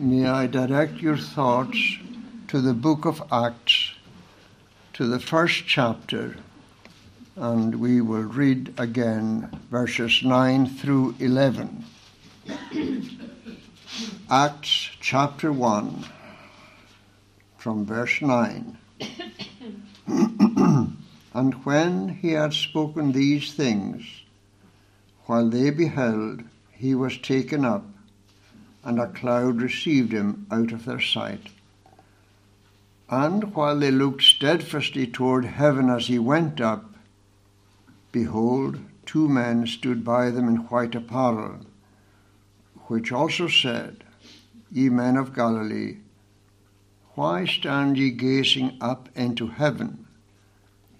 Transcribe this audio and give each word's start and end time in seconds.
may 0.00 0.26
I 0.26 0.46
direct 0.46 1.02
your 1.02 1.18
thoughts 1.18 1.98
to 2.48 2.62
the 2.62 2.72
book 2.72 3.04
of 3.04 3.22
Acts, 3.30 3.92
to 4.94 5.06
the 5.06 5.20
first 5.20 5.66
chapter, 5.66 6.36
and 7.36 7.74
we 7.74 8.00
will 8.00 8.22
read 8.22 8.72
again 8.78 9.50
verses 9.70 10.22
9 10.22 10.66
through 10.66 11.16
11. 11.18 11.84
Acts 14.30 14.90
chapter 15.00 15.52
1, 15.52 16.06
from 17.58 17.84
verse 17.84 18.22
9. 18.22 18.78
and 21.34 21.54
when 21.66 22.08
he 22.08 22.30
had 22.30 22.54
spoken 22.54 23.12
these 23.12 23.52
things, 23.52 24.02
while 25.26 25.50
they 25.50 25.68
beheld, 25.68 26.42
he 26.72 26.94
was 26.94 27.18
taken 27.18 27.66
up, 27.66 27.84
and 28.84 28.98
a 28.98 29.08
cloud 29.08 29.60
received 29.60 30.12
him 30.12 30.46
out 30.50 30.72
of 30.72 30.84
their 30.84 31.00
sight. 31.00 31.48
And 33.08 33.54
while 33.54 33.78
they 33.78 33.90
looked 33.90 34.22
steadfastly 34.22 35.06
toward 35.06 35.44
heaven 35.44 35.90
as 35.90 36.06
he 36.06 36.18
went 36.18 36.60
up, 36.60 36.94
behold, 38.12 38.78
two 39.04 39.28
men 39.28 39.66
stood 39.66 40.04
by 40.04 40.30
them 40.30 40.46
in 40.46 40.68
white 40.68 40.94
apparel, 40.94 41.66
which 42.86 43.10
also 43.10 43.48
said, 43.48 44.04
Ye 44.70 44.88
men 44.88 45.16
of 45.16 45.34
Galilee, 45.34 45.96
why 47.14 47.44
stand 47.44 47.98
ye 47.98 48.10
gazing 48.10 48.78
up 48.80 49.08
into 49.16 49.48
heaven? 49.48 50.06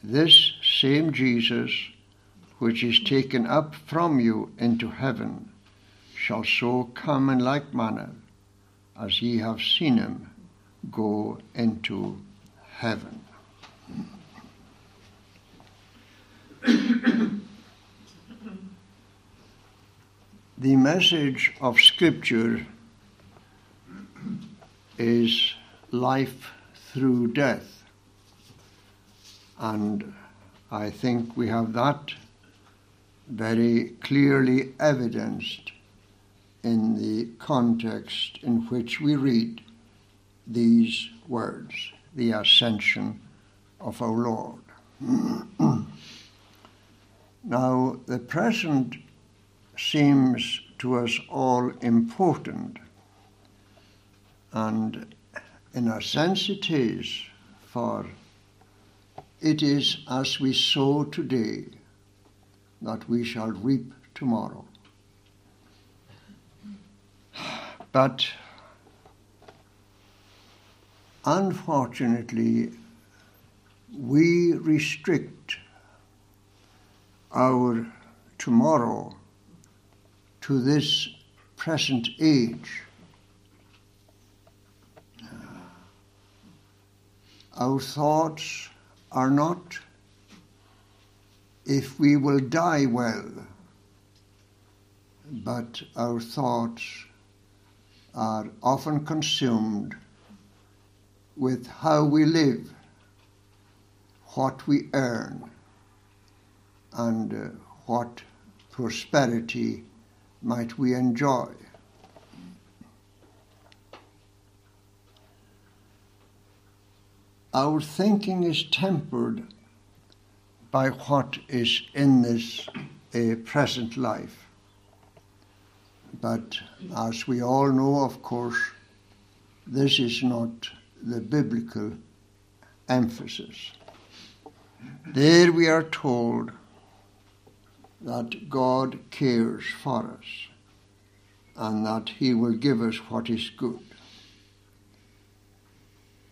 This 0.03 0.53
same 0.63 1.13
Jesus, 1.13 1.71
which 2.59 2.83
is 2.83 2.99
taken 3.01 3.47
up 3.47 3.75
from 3.75 4.19
you 4.19 4.51
into 4.59 4.91
heaven, 4.91 5.50
shall 6.21 6.45
so 6.45 6.85
come 6.95 7.31
in 7.31 7.39
like 7.39 7.73
manner 7.73 8.11
as 9.01 9.23
ye 9.23 9.39
have 9.39 9.59
seen 9.63 9.97
him 9.97 10.31
go 10.91 11.39
into 11.55 12.21
heaven. 12.73 13.25
the 20.59 20.77
message 20.77 21.55
of 21.63 21.81
Scripture 21.81 22.67
is 24.99 25.55
life 25.91 26.51
through 26.93 27.29
death. 27.33 27.83
And 29.59 30.13
I 30.71 30.91
think 30.91 31.35
we 31.35 31.49
have 31.49 31.73
that 31.73 32.13
very 33.27 33.95
clearly 34.03 34.75
evidenced 34.79 35.73
in 36.63 36.97
the 36.97 37.27
context 37.39 38.39
in 38.43 38.67
which 38.69 39.01
we 39.01 39.17
read 39.17 39.63
these 40.47 41.09
words 41.29 41.93
the 42.15 42.33
ascension 42.33 43.21
of 43.81 44.03
our 44.03 44.11
Lord. 44.11 44.61
now, 47.45 47.97
the 48.07 48.19
present 48.19 48.97
seems 49.79 50.61
to 50.79 50.97
us 50.97 51.19
all 51.31 51.71
important, 51.81 52.79
and 54.53 55.15
in 55.73 55.89
a 55.89 56.03
sense 56.03 56.49
it 56.49 56.71
is, 56.71 57.23
for 57.67 58.07
it 59.41 59.63
is 59.63 59.99
as 60.11 60.41
we 60.41 60.53
sow 60.53 61.05
today 61.05 61.65
that 62.83 63.09
we 63.09 63.25
shall 63.25 63.51
reap 63.51 63.93
tomorrow. 64.15 64.65
But 67.93 68.27
unfortunately, 71.25 72.71
we 73.93 74.53
restrict 74.53 75.57
our 77.33 77.87
tomorrow 78.39 79.17
to 80.43 80.61
this 80.61 81.09
present 81.57 82.09
age. 82.21 82.83
Uh, 85.23 85.27
our 87.59 87.81
thoughts 87.81 88.69
are 89.13 89.31
not 89.31 89.79
if 91.67 91.99
we 92.01 92.17
will 92.17 92.41
die 92.41 92.87
well, 92.87 93.31
but 95.31 95.83
our 95.97 96.21
thoughts 96.21 97.05
are 98.15 98.49
often 98.63 99.05
consumed 99.05 99.95
with 101.37 101.67
how 101.67 102.05
we 102.05 102.25
live, 102.25 102.73
what 104.35 104.67
we 104.67 104.89
earn, 104.93 105.51
and 106.93 107.33
uh, 107.33 107.49
what 107.87 108.23
prosperity 108.71 109.85
might 110.43 110.79
we 110.79 110.95
enjoy. 110.95 111.49
Our 117.53 117.81
thinking 117.81 118.45
is 118.45 118.63
tempered 118.65 119.43
by 120.71 120.91
what 120.91 121.39
is 121.49 121.83
in 121.95 122.23
this 122.23 122.69
uh, 123.13 123.35
present 123.45 123.97
life. 123.97 124.40
But 126.21 126.59
as 126.97 127.27
we 127.27 127.43
all 127.43 127.73
know, 127.73 128.05
of 128.05 128.23
course, 128.23 128.59
this 129.67 129.99
is 129.99 130.23
not 130.23 130.71
the 131.03 131.21
biblical 131.21 131.93
emphasis. 132.89 133.73
There 135.07 135.53
we 135.53 135.67
are 135.69 135.85
told 135.85 136.53
that 138.03 138.49
God 138.49 138.99
cares 139.11 139.65
for 139.83 140.19
us 140.19 140.49
and 141.57 141.87
that 141.87 142.09
He 142.09 142.35
will 142.35 142.55
give 142.55 142.81
us 142.81 142.97
what 143.11 143.29
is 143.31 143.51
good. 143.51 143.81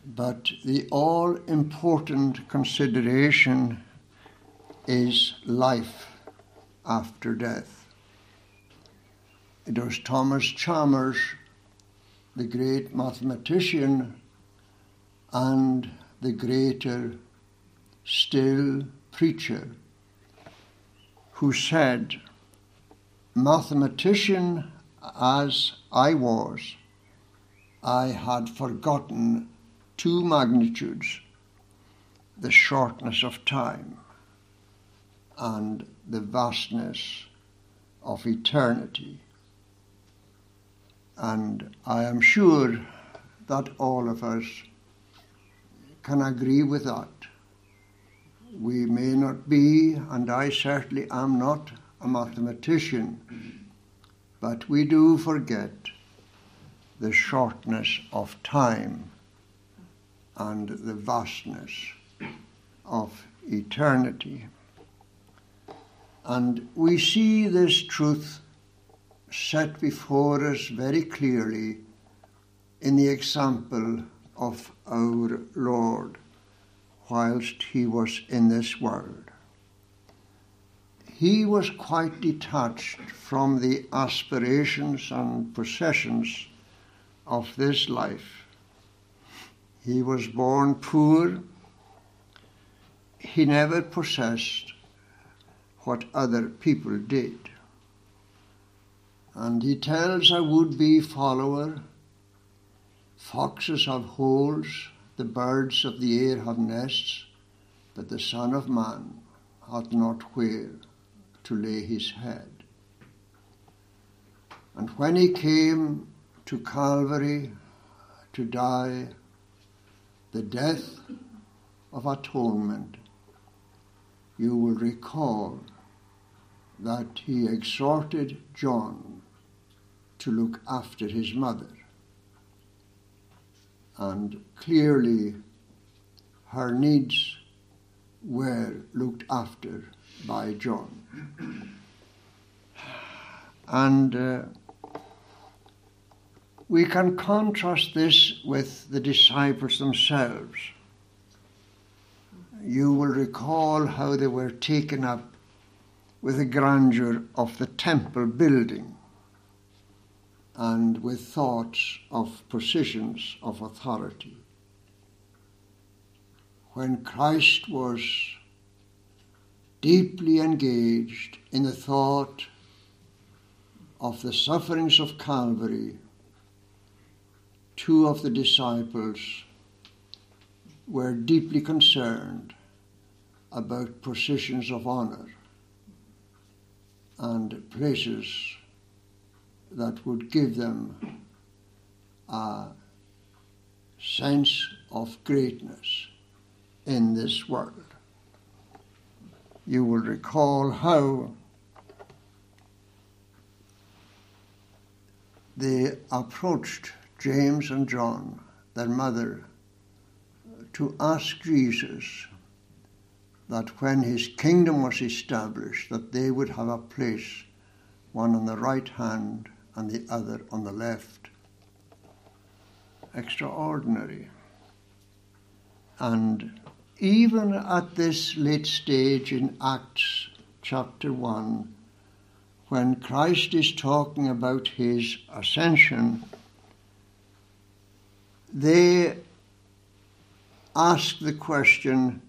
But 0.05 0.51
the 0.65 0.89
all 0.91 1.37
important 1.47 2.49
consideration 2.49 3.85
is 4.87 5.35
life 5.45 6.07
after 6.87 7.35
death. 7.35 7.78
It 9.69 9.77
was 9.77 9.99
Thomas 9.99 10.47
Chalmers, 10.47 11.19
the 12.35 12.47
great 12.47 12.95
mathematician, 12.95 14.19
and 15.31 15.91
the 16.23 16.33
greater 16.33 17.17
still 18.03 18.85
preacher, 19.13 19.69
who 21.33 21.53
said, 21.53 22.19
Mathematician 23.35 24.73
as 25.21 25.73
I 25.93 26.15
was, 26.15 26.77
I 27.83 28.07
had 28.07 28.49
forgotten 28.49 29.51
two 29.99 30.25
magnitudes 30.25 31.21
the 32.39 32.51
shortness 32.51 33.23
of 33.23 33.45
time 33.45 33.99
and 35.37 35.87
the 36.09 36.21
vastness 36.21 37.27
of 38.03 38.27
eternity. 38.27 39.21
And 41.19 41.75
I 41.85 42.05
am 42.05 42.21
sure 42.21 42.79
that 43.49 43.71
all 43.79 44.09
of 44.09 44.23
us 44.23 44.45
can 46.03 46.23
agree 46.23 46.63
with 46.63 46.85
that. 46.85 47.09
We 48.59 48.87
may 48.87 49.15
not 49.15 49.49
be, 49.49 49.95
and 49.95 50.31
I 50.31 50.49
certainly 50.49 51.11
am 51.11 51.39
not, 51.39 51.73
a 52.01 52.07
mathematician, 52.07 53.69
but 54.41 54.69
we 54.69 54.85
do 54.85 55.19
forget 55.19 55.73
the 57.01 57.13
shortness 57.13 57.99
of 58.13 58.41
time 58.45 59.11
and 60.37 60.69
the 60.69 60.95
vastness 60.95 61.73
of 62.87 63.27
eternity. 63.47 64.47
And 66.25 66.69
we 66.77 66.99
see 66.99 67.49
this 67.49 67.83
truth 67.83 68.41
set 69.31 69.81
before 69.81 70.45
us 70.47 70.69
very 70.69 71.03
clearly 71.03 71.79
in 72.81 72.97
the 72.97 73.09
example 73.09 74.03
of 74.37 74.73
our 74.87 75.41
Lord 75.55 76.19
whilst 77.11 77.63
he 77.63 77.87
was 77.87 78.23
in 78.29 78.49
this 78.49 78.81
world. 78.81 79.25
He 81.13 81.45
was 81.45 81.71
quite 81.71 82.21
detached 82.21 83.01
from 83.11 83.61
the 83.61 83.87
aspirations 83.93 85.11
and 85.11 85.53
possessions 85.55 86.47
of 87.27 87.49
this 87.57 87.89
life. 87.89 88.47
He 89.85 90.03
was 90.03 90.29
born 90.29 90.77
poor. 90.77 91.41
He 93.19 93.45
never 93.45 93.83
possessed 93.83 94.73
what 95.81 96.05
other 96.15 96.49
people 96.49 96.99
did. 96.99 97.48
And 99.41 99.63
he 99.63 99.77
tells 99.77 100.33
a 100.33 100.43
would 100.43 100.77
be 100.77 101.01
follower 101.01 101.83
Foxes 103.17 103.87
have 103.87 104.05
holes, 104.05 104.89
the 105.17 105.25
birds 105.25 105.85
of 105.85 106.01
the 106.01 106.27
air 106.27 106.43
have 106.43 106.59
nests, 106.59 107.25
but 107.95 108.09
the 108.09 108.19
Son 108.19 108.53
of 108.53 108.69
Man 108.69 109.21
hath 109.71 109.93
not 109.93 110.23
where 110.35 110.71
to 111.45 111.55
lay 111.55 111.83
his 111.83 112.11
head. 112.11 112.65
And 114.75 114.91
when 114.91 115.15
he 115.15 115.29
came 115.29 116.09
to 116.47 116.59
Calvary 116.59 117.53
to 118.33 118.45
die, 118.45 119.09
the 120.33 120.43
death 120.43 120.99
of 121.93 122.07
atonement, 122.07 122.97
you 124.37 124.57
will 124.57 124.75
recall 124.75 125.61
that 126.81 127.21
he 127.25 127.47
exhorted 127.47 128.37
John 128.53 129.18
to 130.19 130.31
look 130.31 130.61
after 130.69 131.07
his 131.07 131.35
mother. 131.35 131.67
And 133.97 134.45
clearly, 134.57 135.35
her 136.47 136.73
needs 136.73 137.37
were 138.23 138.77
looked 138.95 139.25
after 139.31 139.85
by 140.27 140.55
John. 140.55 141.05
And 143.69 144.17
uh, 144.17 144.43
we 146.69 146.85
can 146.85 147.17
contrast 147.17 147.95
this 147.95 148.43
with 148.45 148.91
the 148.91 149.01
disciples 149.01 149.79
themselves. 149.79 150.59
You 152.63 152.93
will 152.93 153.09
recall 153.09 153.87
how 153.87 154.17
they 154.17 154.27
were 154.27 154.51
taken 154.51 155.05
up 155.05 155.33
with 156.21 156.39
the 156.39 156.45
grandeur 156.45 157.23
of 157.37 157.57
the 157.59 157.67
temple 157.67 158.27
building 158.27 158.98
and 160.59 161.05
with 161.05 161.21
thoughts 161.21 162.01
of 162.11 162.43
positions 162.49 163.37
of 163.41 163.63
authority. 163.63 164.37
When 166.73 167.05
Christ 167.05 167.69
was 167.69 168.01
deeply 169.81 170.41
engaged 170.41 171.39
in 171.53 171.63
the 171.63 171.73
thought 171.73 172.47
of 174.01 174.21
the 174.23 174.33
sufferings 174.33 174.99
of 174.99 175.17
Calvary, 175.17 175.97
two 177.77 178.09
of 178.09 178.23
the 178.23 178.31
disciples 178.31 179.45
were 180.89 181.15
deeply 181.15 181.61
concerned 181.61 182.53
about 183.53 184.03
positions 184.03 184.73
of 184.73 184.89
honor 184.89 185.27
and 187.17 187.71
places 187.71 188.58
that 189.73 190.05
would 190.07 190.31
give 190.31 190.57
them 190.57 191.25
a 192.29 192.67
sense 194.01 194.69
of 194.91 195.23
greatness 195.25 196.07
in 196.87 197.15
this 197.15 197.49
world. 197.49 197.85
You 199.67 199.85
will 199.85 200.01
recall 200.01 200.71
how 200.71 201.33
they 205.57 205.99
approached 206.11 206.93
James 207.19 207.71
and 207.71 207.89
John, 207.89 208.41
their 208.75 208.89
mother, 208.89 209.45
to 210.75 210.95
ask 211.01 211.43
Jesus 211.43 212.27
that 213.49 213.81
when 213.83 214.03
his 214.03 214.29
kingdom 214.29 214.83
was 214.83 215.03
established, 215.03 215.91
that 215.91 216.13
they 216.13 216.31
would 216.31 216.51
have 216.51 216.69
a 216.69 216.79
place, 216.79 217.43
one 218.13 218.35
on 218.35 218.47
the 218.47 218.57
right 218.57 218.89
hand 218.89 219.49
and 219.75 219.91
the 219.91 220.05
other 220.13 220.41
on 220.51 220.65
the 220.65 220.73
left. 220.73 221.29
Extraordinary. 223.15 224.29
And 225.99 226.61
even 226.99 227.55
at 227.55 227.95
this 227.95 228.37
late 228.37 228.67
stage 228.67 229.33
in 229.33 229.57
Acts 229.63 230.29
chapter 230.63 231.13
1, 231.13 231.75
when 232.69 232.97
Christ 232.97 233.55
is 233.55 233.73
talking 233.73 234.29
about 234.29 234.69
his 234.69 235.17
ascension, 235.33 236.25
they 238.53 239.17
ask 240.77 241.19
the 241.19 241.33
question 241.33 242.23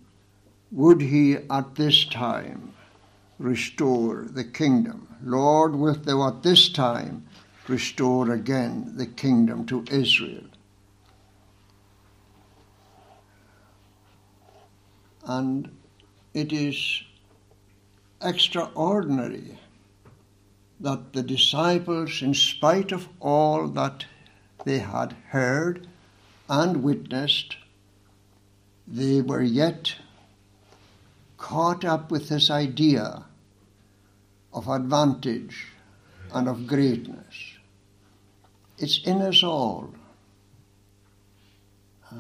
would 0.72 1.02
he 1.02 1.36
at 1.50 1.76
this 1.76 2.06
time 2.06 2.74
restore 3.40 4.28
the 4.30 4.44
kingdom? 4.44 5.08
Lord, 5.24 5.76
wilt 5.76 6.04
thou 6.04 6.28
at 6.28 6.44
this 6.44 6.70
time 6.70 7.26
restore 7.70 8.32
again 8.32 8.94
the 8.96 9.06
kingdom 9.06 9.66
to 9.68 9.86
Israel? 9.90 10.46
And 15.24 15.70
it 16.34 16.52
is 16.52 17.04
extraordinary 18.22 19.60
that 20.80 21.14
the 21.14 21.24
disciples, 21.24 22.22
in 22.22 22.34
spite 22.34 22.92
of 22.92 23.08
all 23.20 23.68
that 23.68 24.06
they 24.66 24.80
had 24.80 25.16
heard 25.30 25.88
and 26.50 26.84
witnessed, 26.84 27.58
they 28.88 29.22
were 29.22 29.42
yet 29.42 29.96
caught 31.38 31.86
up 31.86 32.12
with 32.12 32.30
this 32.30 32.50
idea 32.50 33.26
of 34.54 34.68
advantage 34.68 35.68
and 36.34 36.48
of 36.48 36.68
greatness. 36.68 37.49
It's 38.80 39.00
in 39.06 39.22
us 39.22 39.44
all. 39.44 39.94
Uh, 42.12 42.16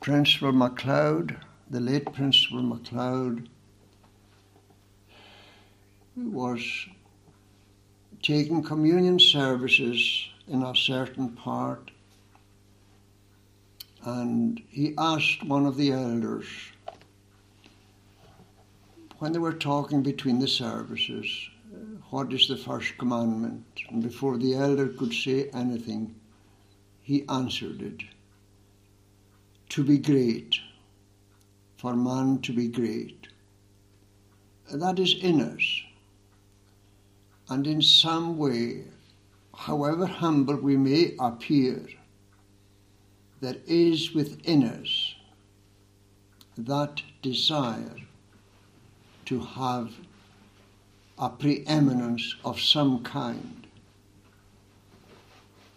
Principal 0.00 0.52
MacLeod, 0.52 1.36
the 1.68 1.80
late 1.80 2.12
Principal 2.12 2.62
MacLeod, 2.62 3.48
was 6.16 6.62
taking 8.22 8.62
communion 8.62 9.18
services 9.18 10.28
in 10.48 10.62
a 10.62 10.74
certain 10.74 11.30
part 11.30 11.90
and 14.06 14.62
he 14.68 14.94
asked 14.96 15.42
one 15.44 15.66
of 15.66 15.76
the 15.76 15.90
elders 15.90 16.46
when 19.18 19.32
they 19.32 19.38
were 19.38 19.52
talking 19.52 20.02
between 20.02 20.38
the 20.38 20.46
services, 20.46 21.26
what 22.16 22.32
is 22.32 22.48
the 22.48 22.56
first 22.56 22.96
commandment? 22.96 23.66
And 23.90 24.02
before 24.02 24.38
the 24.38 24.54
elder 24.54 24.88
could 24.88 25.12
say 25.12 25.50
anything, 25.52 26.14
he 27.02 27.28
answered 27.28 27.82
it 27.82 28.04
to 29.68 29.84
be 29.84 29.98
great, 29.98 30.56
for 31.76 31.94
man 31.94 32.38
to 32.38 32.54
be 32.54 32.68
great. 32.68 33.26
That 34.72 34.98
is 34.98 35.14
in 35.20 35.42
us. 35.42 35.82
And 37.50 37.66
in 37.66 37.82
some 37.82 38.38
way, 38.38 38.84
however 39.54 40.06
humble 40.06 40.56
we 40.56 40.78
may 40.78 41.14
appear, 41.20 41.84
there 43.42 43.60
is 43.66 44.14
within 44.14 44.64
us 44.64 45.14
that 46.56 47.02
desire 47.20 47.96
to 49.26 49.38
have 49.38 49.90
a 51.18 51.28
preeminence 51.28 52.36
of 52.44 52.60
some 52.60 53.02
kind. 53.02 53.66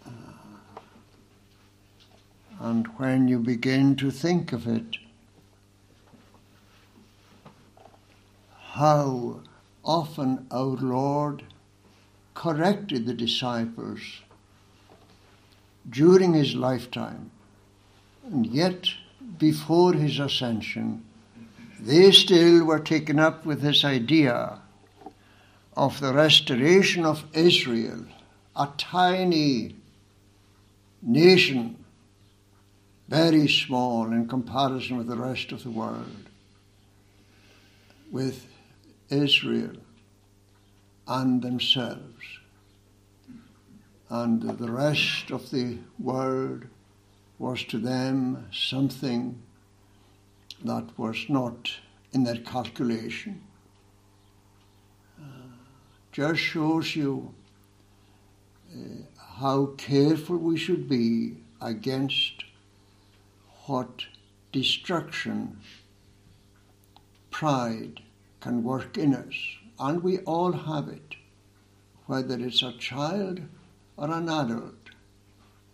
Uh, 0.06 0.10
and 2.60 2.88
when 2.98 3.28
you 3.28 3.40
begin 3.40 3.96
to 3.96 4.12
think 4.12 4.52
of 4.52 4.68
it, 4.68 4.98
how 8.72 9.40
often 9.84 10.46
our 10.52 10.78
Lord 10.78 11.44
corrected 12.34 13.06
the 13.06 13.14
disciples 13.14 14.00
during 15.90 16.34
his 16.34 16.56
lifetime 16.56 17.32
and 18.32 18.46
yet, 18.46 18.88
before 19.40 19.94
his 19.94 20.20
ascension, 20.20 21.04
they 21.80 22.12
still 22.12 22.64
were 22.64 22.80
taken 22.80 23.20
up 23.20 23.46
with 23.46 23.62
this 23.62 23.84
idea 23.84 24.60
of 25.76 26.00
the 26.00 26.14
restoration 26.14 27.06
of 27.06 27.24
Israel, 27.34 28.06
a 28.56 28.68
tiny 28.78 29.76
nation, 31.02 31.84
very 33.08 33.48
small 33.48 34.12
in 34.12 34.28
comparison 34.28 34.98
with 34.98 35.08
the 35.08 35.18
rest 35.18 35.52
of 35.52 35.64
the 35.64 35.72
world, 35.72 36.30
with 38.12 38.48
Israel 39.10 39.76
and 41.08 41.42
themselves. 41.42 42.40
And 44.10 44.42
the 44.42 44.72
rest 44.72 45.32
of 45.32 45.52
the 45.52 45.78
world 46.00 46.66
was 47.38 47.64
to 47.66 47.78
them 47.78 48.48
something 48.52 49.42
that 50.64 50.98
was 50.98 51.26
not 51.30 51.72
in 52.12 52.24
their 52.24 52.38
calculation. 52.38 53.42
Just 56.12 56.40
shows 56.40 56.96
you 56.96 57.34
uh, 58.74 58.80
how 59.40 59.68
careful 59.78 60.38
we 60.38 60.58
should 60.58 60.90
be 60.90 61.38
against 61.62 62.44
what 63.66 64.06
destruction 64.52 65.60
pride 67.30 68.02
can 68.42 68.64
work 68.64 68.98
in 68.98 69.14
us. 69.14 69.36
And 69.80 70.04
we 70.04 70.20
all 70.20 70.52
have 70.52 70.88
it, 70.88 71.16
whether 72.08 72.40
it's 72.40 72.64
a 72.64 72.74
child 72.74 73.42
or 73.96 74.12
an 74.12 74.28
adult. 74.30 74.74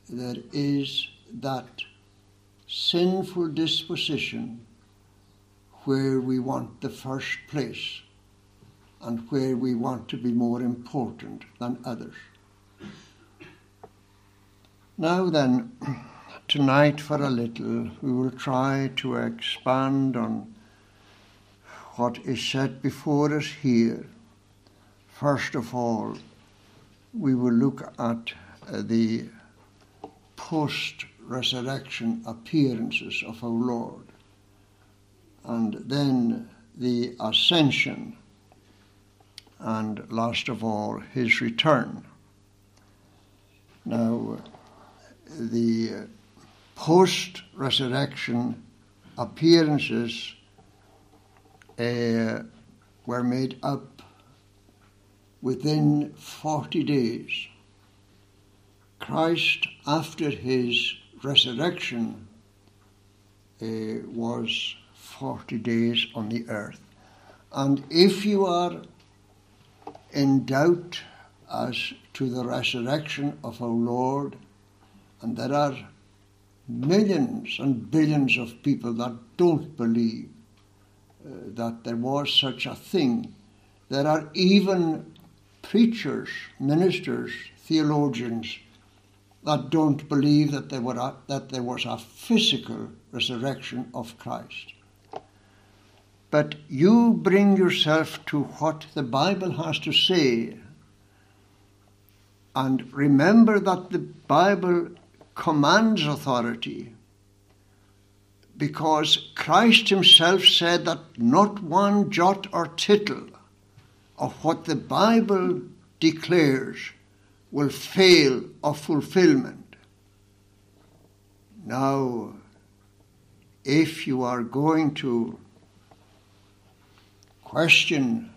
There 0.10 0.44
is 0.52 1.08
that 1.42 1.82
sinful 2.68 3.50
disposition 3.50 4.66
where 5.86 6.20
we 6.20 6.40
want 6.40 6.82
the 6.82 6.90
first 6.90 7.38
place 7.48 8.02
and 9.06 9.20
where 9.30 9.56
we 9.56 9.76
want 9.76 10.10
to 10.10 10.18
be 10.18 10.32
more 10.32 10.62
important 10.62 11.44
than 11.60 11.78
others. 11.86 12.16
Now 14.98 15.30
then, 15.30 15.72
tonight 16.48 17.00
for 17.00 17.22
a 17.22 17.30
little, 17.30 17.92
we 18.02 18.12
will 18.12 18.32
try 18.32 18.92
to 18.98 19.16
expand 19.16 20.18
on 20.18 20.54
what 21.96 22.18
is 22.26 22.44
set 22.44 22.82
before 22.82 23.38
us 23.38 23.48
here. 23.62 24.06
First 25.08 25.56
of 25.56 25.74
all, 25.74 26.18
we 27.18 27.36
will 27.36 27.54
look 27.54 27.94
at 28.00 28.34
uh, 28.68 28.82
the 28.82 29.26
post 30.36 31.06
resurrection 31.22 32.22
appearances 32.26 33.24
of 33.26 33.44
our 33.44 33.50
Lord, 33.50 34.06
and 35.46 35.74
then 35.86 36.50
the 36.78 37.16
ascension, 37.20 38.18
and 39.66 40.12
last 40.12 40.48
of 40.48 40.64
all, 40.64 41.00
his 41.00 41.42
return. 41.42 42.06
Now, 43.84 44.38
the 45.40 46.08
post 46.76 47.42
resurrection 47.56 48.64
appearances 49.18 50.36
uh, 51.80 52.44
were 53.08 53.24
made 53.24 53.58
up 53.64 54.04
within 55.42 56.14
40 56.14 56.84
days. 56.84 57.48
Christ, 59.00 59.68
after 59.88 60.30
his 60.30 60.94
resurrection, 61.24 62.28
uh, 63.64 63.66
was 64.14 64.76
40 64.94 65.58
days 65.58 66.06
on 66.14 66.30
the 66.30 66.48
earth. 66.50 66.82
And 67.52 67.84
if 67.90 68.26
you 68.26 68.46
are 68.46 68.82
in 70.16 70.46
doubt 70.46 71.02
as 71.54 71.94
to 72.14 72.30
the 72.30 72.44
resurrection 72.44 73.38
of 73.44 73.62
our 73.62 73.68
Lord, 73.68 74.38
and 75.22 75.38
there 75.38 75.54
are 75.54 75.78
millions 76.68 77.58
and 77.60 77.92
billions 77.92 78.38
of 78.38 78.64
people 78.64 78.94
that 78.94 79.14
don't 79.38 79.76
believe 79.78 80.30
uh, 81.26 81.30
that 81.54 81.84
there 81.84 81.98
was 81.98 82.34
such 82.34 82.66
a 82.66 82.76
thing. 82.76 83.36
There 83.90 84.08
are 84.08 84.30
even 84.34 85.14
preachers, 85.62 86.30
ministers, 86.60 87.32
theologians 87.58 88.58
that 89.44 89.70
don't 89.70 90.08
believe 90.10 90.52
that 90.54 90.70
there, 90.70 90.82
were 90.82 90.98
a, 90.98 91.16
that 91.28 91.50
there 91.50 91.62
was 91.64 91.86
a 91.86 91.98
physical 91.98 92.90
resurrection 93.12 93.90
of 93.94 94.18
Christ. 94.18 94.75
But 96.36 96.56
you 96.68 97.14
bring 97.14 97.56
yourself 97.56 98.26
to 98.26 98.44
what 98.60 98.88
the 98.94 99.04
Bible 99.04 99.52
has 99.52 99.80
to 99.80 99.94
say 99.94 100.58
and 102.54 102.94
remember 102.94 103.58
that 103.58 103.92
the 103.92 104.00
Bible 104.00 104.90
commands 105.34 106.06
authority 106.06 106.94
because 108.58 109.32
Christ 109.36 109.88
Himself 109.88 110.44
said 110.44 110.84
that 110.84 111.00
not 111.18 111.64
one 111.64 112.12
jot 112.12 112.48
or 112.52 112.68
tittle 112.68 113.30
of 114.18 114.34
what 114.44 114.66
the 114.66 114.76
Bible 114.76 115.62
declares 116.02 116.92
will 117.50 117.70
fail 117.70 118.44
of 118.62 118.78
fulfillment. 118.78 119.78
Now, 121.66 122.34
if 123.64 124.06
you 124.06 124.24
are 124.24 124.44
going 124.44 124.96
to 124.96 125.40
question 127.56 128.30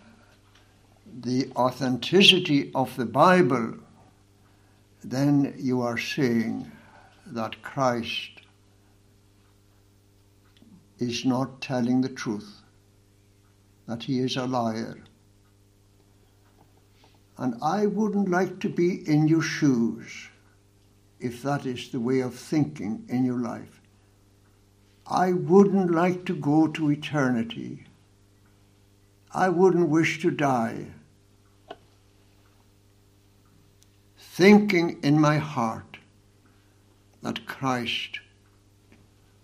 the 1.23 1.51
authenticity 1.57 2.71
of 2.73 2.95
the 2.95 3.05
Bible, 3.05 3.73
then 5.03 5.53
you 5.57 5.81
are 5.81 5.97
saying 5.97 6.71
that 7.25 7.61
Christ 7.61 8.31
is 10.99 11.25
not 11.25 11.59
telling 11.59 11.99
the 11.99 12.07
truth, 12.07 12.61
that 13.89 14.03
he 14.03 14.19
is 14.19 14.37
a 14.37 14.45
liar. 14.45 14.97
And 17.37 17.55
I 17.61 17.87
wouldn't 17.87 18.29
like 18.29 18.61
to 18.61 18.69
be 18.69 19.05
in 19.05 19.27
your 19.27 19.41
shoes 19.41 20.29
if 21.19 21.43
that 21.43 21.65
is 21.65 21.89
the 21.89 21.99
way 21.99 22.21
of 22.21 22.35
thinking 22.35 23.03
in 23.09 23.25
your 23.25 23.41
life. 23.41 23.81
I 25.05 25.33
wouldn't 25.33 25.91
like 25.91 26.23
to 26.27 26.35
go 26.35 26.67
to 26.69 26.89
eternity. 26.89 27.85
I 29.31 29.49
wouldn't 29.49 29.89
wish 29.89 30.21
to 30.21 30.31
die. 30.31 30.87
Thinking 34.17 34.99
in 35.03 35.19
my 35.19 35.37
heart 35.37 35.97
that 37.21 37.45
Christ, 37.45 38.19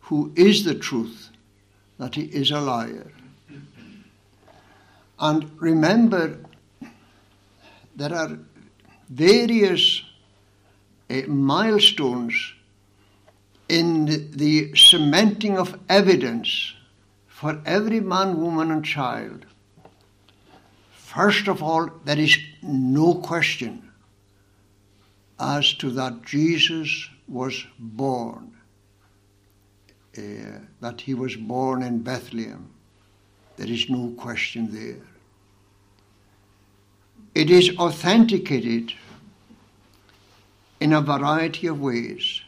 who 0.02 0.32
is 0.36 0.64
the 0.64 0.76
truth, 0.76 1.30
that 1.98 2.16
he 2.16 2.24
is 2.24 2.52
a 2.52 2.62
liar. 2.62 3.12
And 5.20 5.50
remember, 5.62 6.38
there 7.96 8.14
are 8.14 8.38
various 9.10 10.02
uh, 11.10 11.22
milestones 11.28 12.54
in 13.70 14.06
the, 14.06 14.18
the 14.18 14.76
cementing 14.76 15.58
of 15.58 15.80
evidence 15.90 16.74
for 17.28 17.62
every 17.66 18.00
man, 18.00 18.40
woman, 18.40 18.72
and 18.72 18.84
child. 18.84 19.46
First 21.16 21.48
of 21.48 21.64
all, 21.64 21.90
there 22.04 22.20
is 22.20 22.38
no 22.62 23.16
question 23.16 23.90
as 25.40 25.74
to 25.76 25.90
that 25.92 26.26
Jesus 26.26 27.10
was 27.28 27.66
born 27.80 28.52
uh, 30.18 30.60
that 30.82 31.02
he 31.02 31.14
was 31.14 31.36
born 31.36 31.84
in 31.84 32.00
Bethlehem. 32.00 32.70
There 33.58 33.68
is 33.68 33.90
no 33.90 34.14
question 34.18 34.70
there. 34.72 35.02
It 37.34 37.50
is 37.50 37.78
authenticated 37.78 38.94
in 40.80 40.94
a 40.94 41.02
variety 41.02 41.68
of 41.68 41.82
ways. 41.82 42.42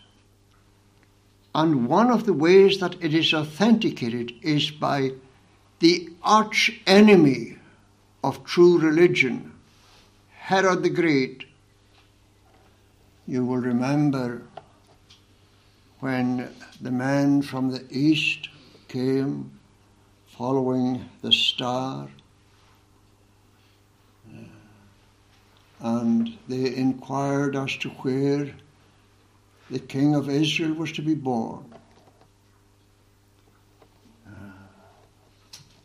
And 1.56 1.88
one 1.88 2.10
of 2.10 2.26
the 2.26 2.34
ways 2.34 2.80
that 2.80 2.96
it 3.02 3.14
is 3.14 3.34
authenticated 3.34 4.34
is 4.42 4.72
by 4.72 5.12
the 5.80 6.10
arch 6.24 6.82
enemy 6.86 7.57
of 8.28 8.44
true 8.44 8.78
religion, 8.78 9.54
Herod 10.38 10.84
the 10.84 10.90
Great. 10.90 11.46
You 13.26 13.46
will 13.46 13.64
remember 13.74 14.42
when 16.02 16.50
the 16.82 16.92
man 16.92 17.42
from 17.42 17.72
the 17.72 17.86
east 17.90 18.50
came 18.90 19.50
following 20.28 21.10
the 21.22 21.32
star. 21.32 22.10
Uh, 24.30 24.44
and 25.80 26.38
they 26.50 26.76
inquired 26.76 27.56
as 27.56 27.78
to 27.78 27.90
where 28.02 28.54
the 29.70 29.80
king 29.80 30.16
of 30.16 30.30
Israel 30.30 30.74
was 30.74 30.92
to 30.92 31.02
be 31.02 31.16
born. 31.16 31.64
Uh, 34.28 34.32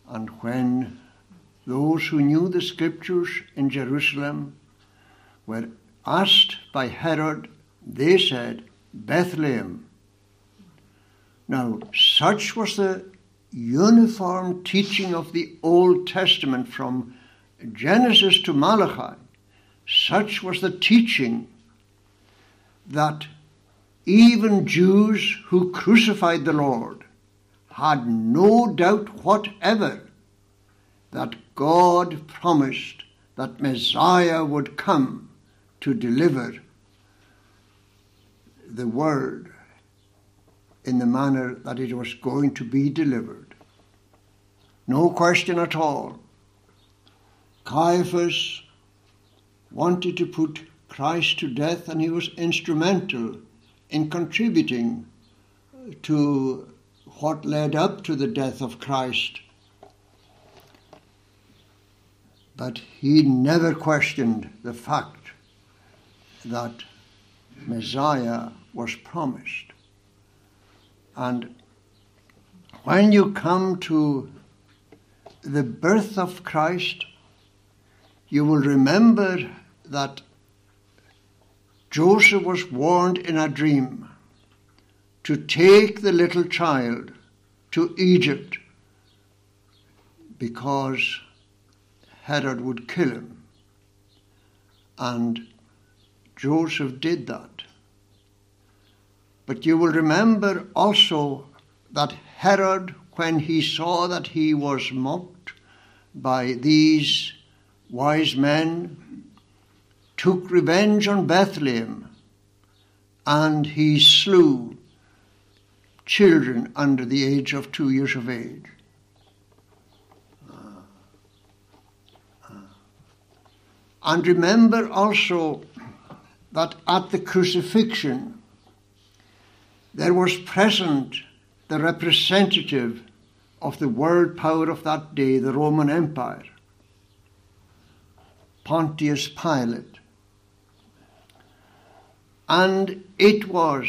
and 0.09 0.29
when 0.43 0.99
those 1.67 2.07
who 2.07 2.21
knew 2.21 2.49
the 2.49 2.63
scriptures 2.63 3.29
in 3.57 3.71
Jerusalem 3.71 4.57
were 5.47 5.69
asked 6.07 6.57
by 6.73 6.89
Herod, 6.89 7.49
they 7.87 8.19
said, 8.19 8.65
Bethlehem 8.93 9.87
now, 11.53 11.81
such 11.95 12.57
was 12.57 12.77
the 12.77 13.05
uniform 13.51 14.65
teaching 14.65 15.15
of 15.15 15.35
the 15.35 15.55
Old 15.63 16.07
Testament 16.07 16.69
from 16.69 17.15
Genesis 17.73 18.41
to 18.43 18.55
Malachi. 18.55 19.19
Such 19.87 20.43
was 20.43 20.63
the 20.63 20.71
teaching 20.71 21.49
that 22.87 23.27
even 24.07 24.67
Jews 24.67 25.37
who 25.49 25.73
crucified 25.73 26.47
the 26.47 26.55
Lord 26.55 27.05
had 27.73 28.07
no 28.07 28.69
doubt 28.75 29.23
whatever 29.23 30.09
that 31.11 31.35
God 31.55 32.27
promised 32.27 33.05
that 33.37 33.61
Messiah 33.61 34.45
would 34.45 34.77
come 34.77 35.31
to 35.81 35.95
deliver 35.95 36.55
the 38.67 38.87
word 38.87 39.53
in 40.85 40.99
the 40.99 41.07
manner 41.07 41.55
that 41.55 41.79
it 41.79 41.95
was 41.95 42.15
going 42.15 42.55
to 42.55 42.65
be 42.65 42.91
delivered. 42.91 43.55
No 44.87 45.11
question 45.11 45.59
at 45.59 45.77
all. 45.77 46.19
Caiaphas 47.65 48.63
wanted 49.71 50.17
to 50.17 50.27
put 50.27 50.67
Christ 50.89 51.39
to 51.39 51.49
death, 51.49 51.89
and 51.89 52.01
he 52.01 52.11
was 52.11 52.31
instrumental 52.37 53.39
in 53.91 54.11
contributing 54.11 55.07
to 56.03 56.69
what 57.21 57.45
led 57.45 57.75
up 57.75 58.03
to 58.05 58.17
the 58.17 58.27
death 58.27 58.61
of 58.61 58.81
Christ. 58.81 59.41
But 62.57 62.79
he 62.79 63.23
never 63.23 63.75
questioned 63.75 64.51
the 64.63 64.75
fact 64.75 65.31
that 66.45 66.85
Messiah 67.67 68.51
was 68.75 68.95
promised. 68.95 69.73
And 71.17 71.55
when 72.85 73.13
you 73.13 73.33
come 73.33 73.79
to 73.81 74.31
the 75.43 75.63
birth 75.63 76.19
of 76.19 76.45
Christ, 76.45 77.05
you 78.29 78.45
will 78.45 78.61
remember 78.61 79.51
that 79.85 80.23
Joseph 81.91 82.43
was 82.43 82.71
warned 82.71 83.19
in 83.19 83.37
a 83.37 83.49
dream 83.49 84.09
to 85.25 85.37
take 85.37 86.01
the 86.01 86.13
little 86.13 86.45
child 86.45 87.13
to 87.73 87.95
Egypt 87.99 88.59
because 90.39 91.21
Herod 92.23 92.61
would 92.61 92.89
kill 92.89 93.11
him. 93.11 93.43
And 94.99 95.49
Joseph 96.37 97.01
did 97.01 97.27
that. 97.27 97.63
But 99.47 99.67
you 99.67 99.77
will 99.77 99.93
remember 99.93 100.67
also 100.75 101.47
that 101.91 102.13
Herod, 102.13 102.95
when 103.17 103.41
he 103.41 103.61
saw 103.61 104.07
that 104.07 104.29
he 104.29 104.55
was 104.55 104.93
mocked 104.93 105.53
by 106.15 106.53
these 106.53 107.33
wise 107.91 108.37
men, 108.37 109.25
took 110.17 110.51
revenge 110.51 111.09
on 111.09 111.27
Bethlehem 111.27 112.09
and 113.27 113.67
he 113.67 113.99
slew 113.99 114.77
children 116.07 116.73
under 116.77 117.05
the 117.05 117.25
age 117.25 117.53
of 117.53 117.73
two 117.73 117.91
years 117.91 118.15
of 118.17 118.29
age. 118.29 118.65
And 124.05 124.27
remember 124.27 124.91
also 124.91 125.63
that 126.51 126.75
at 126.87 127.11
the 127.11 127.19
crucifixion 127.19 128.43
there 129.95 130.15
was 130.15 130.37
present 130.37 131.17
the 131.69 131.79
representative 131.79 133.03
of 133.61 133.79
the 133.79 133.89
world 133.89 134.37
power 134.37 134.69
of 134.69 134.83
that 134.85 135.15
day, 135.15 135.39
the 135.39 135.53
Roman 135.53 135.89
Empire, 135.89 136.45
Pontius 138.65 139.29
Pilate. 139.29 139.99
And 142.49 143.05
it 143.19 143.49
was 143.49 143.89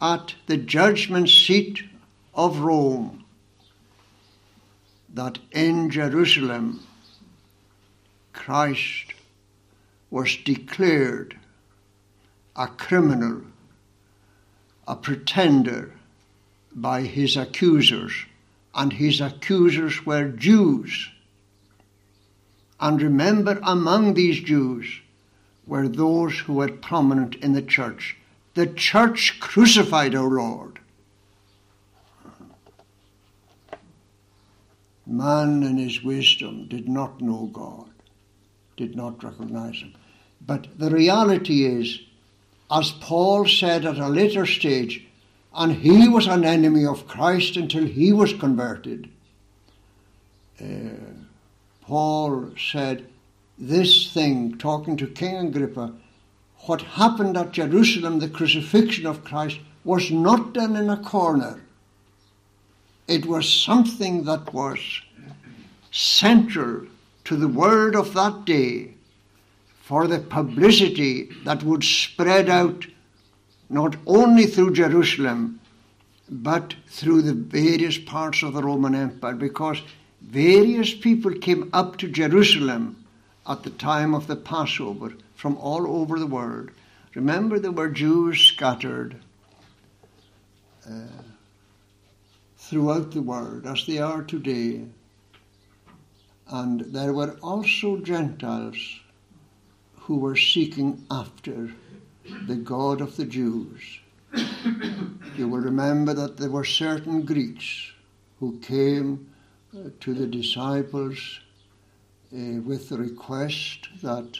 at 0.00 0.34
the 0.46 0.56
judgment 0.56 1.28
seat 1.28 1.82
of 2.34 2.58
Rome 2.58 3.24
that 5.12 5.38
in 5.52 5.90
Jerusalem 5.90 6.83
Christ 8.34 9.14
was 10.10 10.36
declared 10.36 11.38
a 12.54 12.66
criminal, 12.66 13.42
a 14.86 14.94
pretender 14.94 15.92
by 16.74 17.02
his 17.02 17.36
accusers, 17.36 18.12
and 18.74 18.92
his 18.92 19.20
accusers 19.20 20.04
were 20.04 20.28
Jews. 20.28 21.08
And 22.78 23.00
remember, 23.00 23.58
among 23.62 24.14
these 24.14 24.40
Jews 24.40 25.00
were 25.66 25.88
those 25.88 26.40
who 26.40 26.54
were 26.54 26.68
prominent 26.68 27.36
in 27.36 27.54
the 27.54 27.62
church. 27.62 28.16
The 28.54 28.66
church 28.66 29.40
crucified 29.40 30.14
our 30.14 30.28
Lord. 30.28 30.78
Man 35.06 35.62
in 35.62 35.76
his 35.76 36.02
wisdom 36.02 36.66
did 36.68 36.88
not 36.88 37.20
know 37.20 37.50
God, 37.52 37.90
did 38.76 38.96
not 38.96 39.22
recognize 39.22 39.76
him. 39.76 39.94
But 40.46 40.78
the 40.78 40.90
reality 40.90 41.64
is, 41.64 42.00
as 42.70 42.90
Paul 42.90 43.46
said 43.46 43.84
at 43.84 43.98
a 43.98 44.08
later 44.08 44.46
stage, 44.46 45.06
and 45.54 45.72
he 45.72 46.08
was 46.08 46.26
an 46.26 46.44
enemy 46.44 46.84
of 46.84 47.06
Christ 47.06 47.56
until 47.56 47.84
he 47.84 48.12
was 48.12 48.32
converted. 48.32 49.08
Uh, 50.60 50.64
Paul 51.82 52.50
said, 52.58 53.06
This 53.58 54.12
thing, 54.12 54.58
talking 54.58 54.96
to 54.96 55.06
King 55.06 55.36
Agrippa, 55.36 55.92
what 56.66 56.82
happened 56.82 57.36
at 57.36 57.52
Jerusalem, 57.52 58.18
the 58.18 58.28
crucifixion 58.28 59.06
of 59.06 59.24
Christ, 59.24 59.60
was 59.84 60.10
not 60.10 60.54
done 60.54 60.76
in 60.76 60.88
a 60.88 60.96
corner. 60.96 61.60
It 63.06 63.26
was 63.26 63.48
something 63.48 64.24
that 64.24 64.52
was 64.52 64.80
central 65.92 66.86
to 67.24 67.36
the 67.36 67.48
world 67.48 67.96
of 67.96 68.12
that 68.14 68.44
day 68.44 68.94
for 69.80 70.06
the 70.06 70.18
publicity 70.18 71.28
that 71.44 71.62
would 71.62 71.84
spread 71.84 72.48
out 72.48 72.86
not 73.68 73.96
only 74.06 74.46
through 74.46 74.72
Jerusalem, 74.72 75.60
but 76.30 76.74
through 76.86 77.22
the 77.22 77.34
various 77.34 77.98
parts 77.98 78.42
of 78.42 78.54
the 78.54 78.62
Roman 78.62 78.94
Empire, 78.94 79.34
because 79.34 79.82
various 80.22 80.94
people 80.94 81.32
came 81.32 81.68
up 81.72 81.96
to 81.98 82.08
Jerusalem 82.08 83.04
at 83.46 83.62
the 83.62 83.70
time 83.70 84.14
of 84.14 84.26
the 84.26 84.36
Passover 84.36 85.12
from 85.34 85.56
all 85.58 85.86
over 85.86 86.18
the 86.18 86.26
world. 86.26 86.70
Remember, 87.14 87.58
there 87.58 87.72
were 87.72 87.90
Jews 87.90 88.40
scattered 88.40 89.20
uh, 90.88 91.22
throughout 92.56 93.12
the 93.12 93.22
world, 93.22 93.66
as 93.66 93.84
they 93.86 93.98
are 93.98 94.22
today. 94.22 94.84
And 96.48 96.80
there 96.80 97.12
were 97.12 97.36
also 97.42 97.98
Gentiles 97.98 99.00
who 99.96 100.18
were 100.18 100.36
seeking 100.36 101.04
after 101.10 101.70
the 102.46 102.56
God 102.56 103.00
of 103.00 103.16
the 103.16 103.24
Jews. 103.24 104.00
you 105.36 105.48
will 105.48 105.60
remember 105.60 106.12
that 106.14 106.36
there 106.36 106.50
were 106.50 106.64
certain 106.64 107.22
Greeks 107.22 107.92
who 108.40 108.58
came 108.58 109.30
uh, 109.74 109.90
to 110.00 110.14
the 110.14 110.26
disciples 110.26 111.40
uh, 112.32 112.60
with 112.60 112.88
the 112.88 112.98
request 112.98 113.88
that 114.02 114.38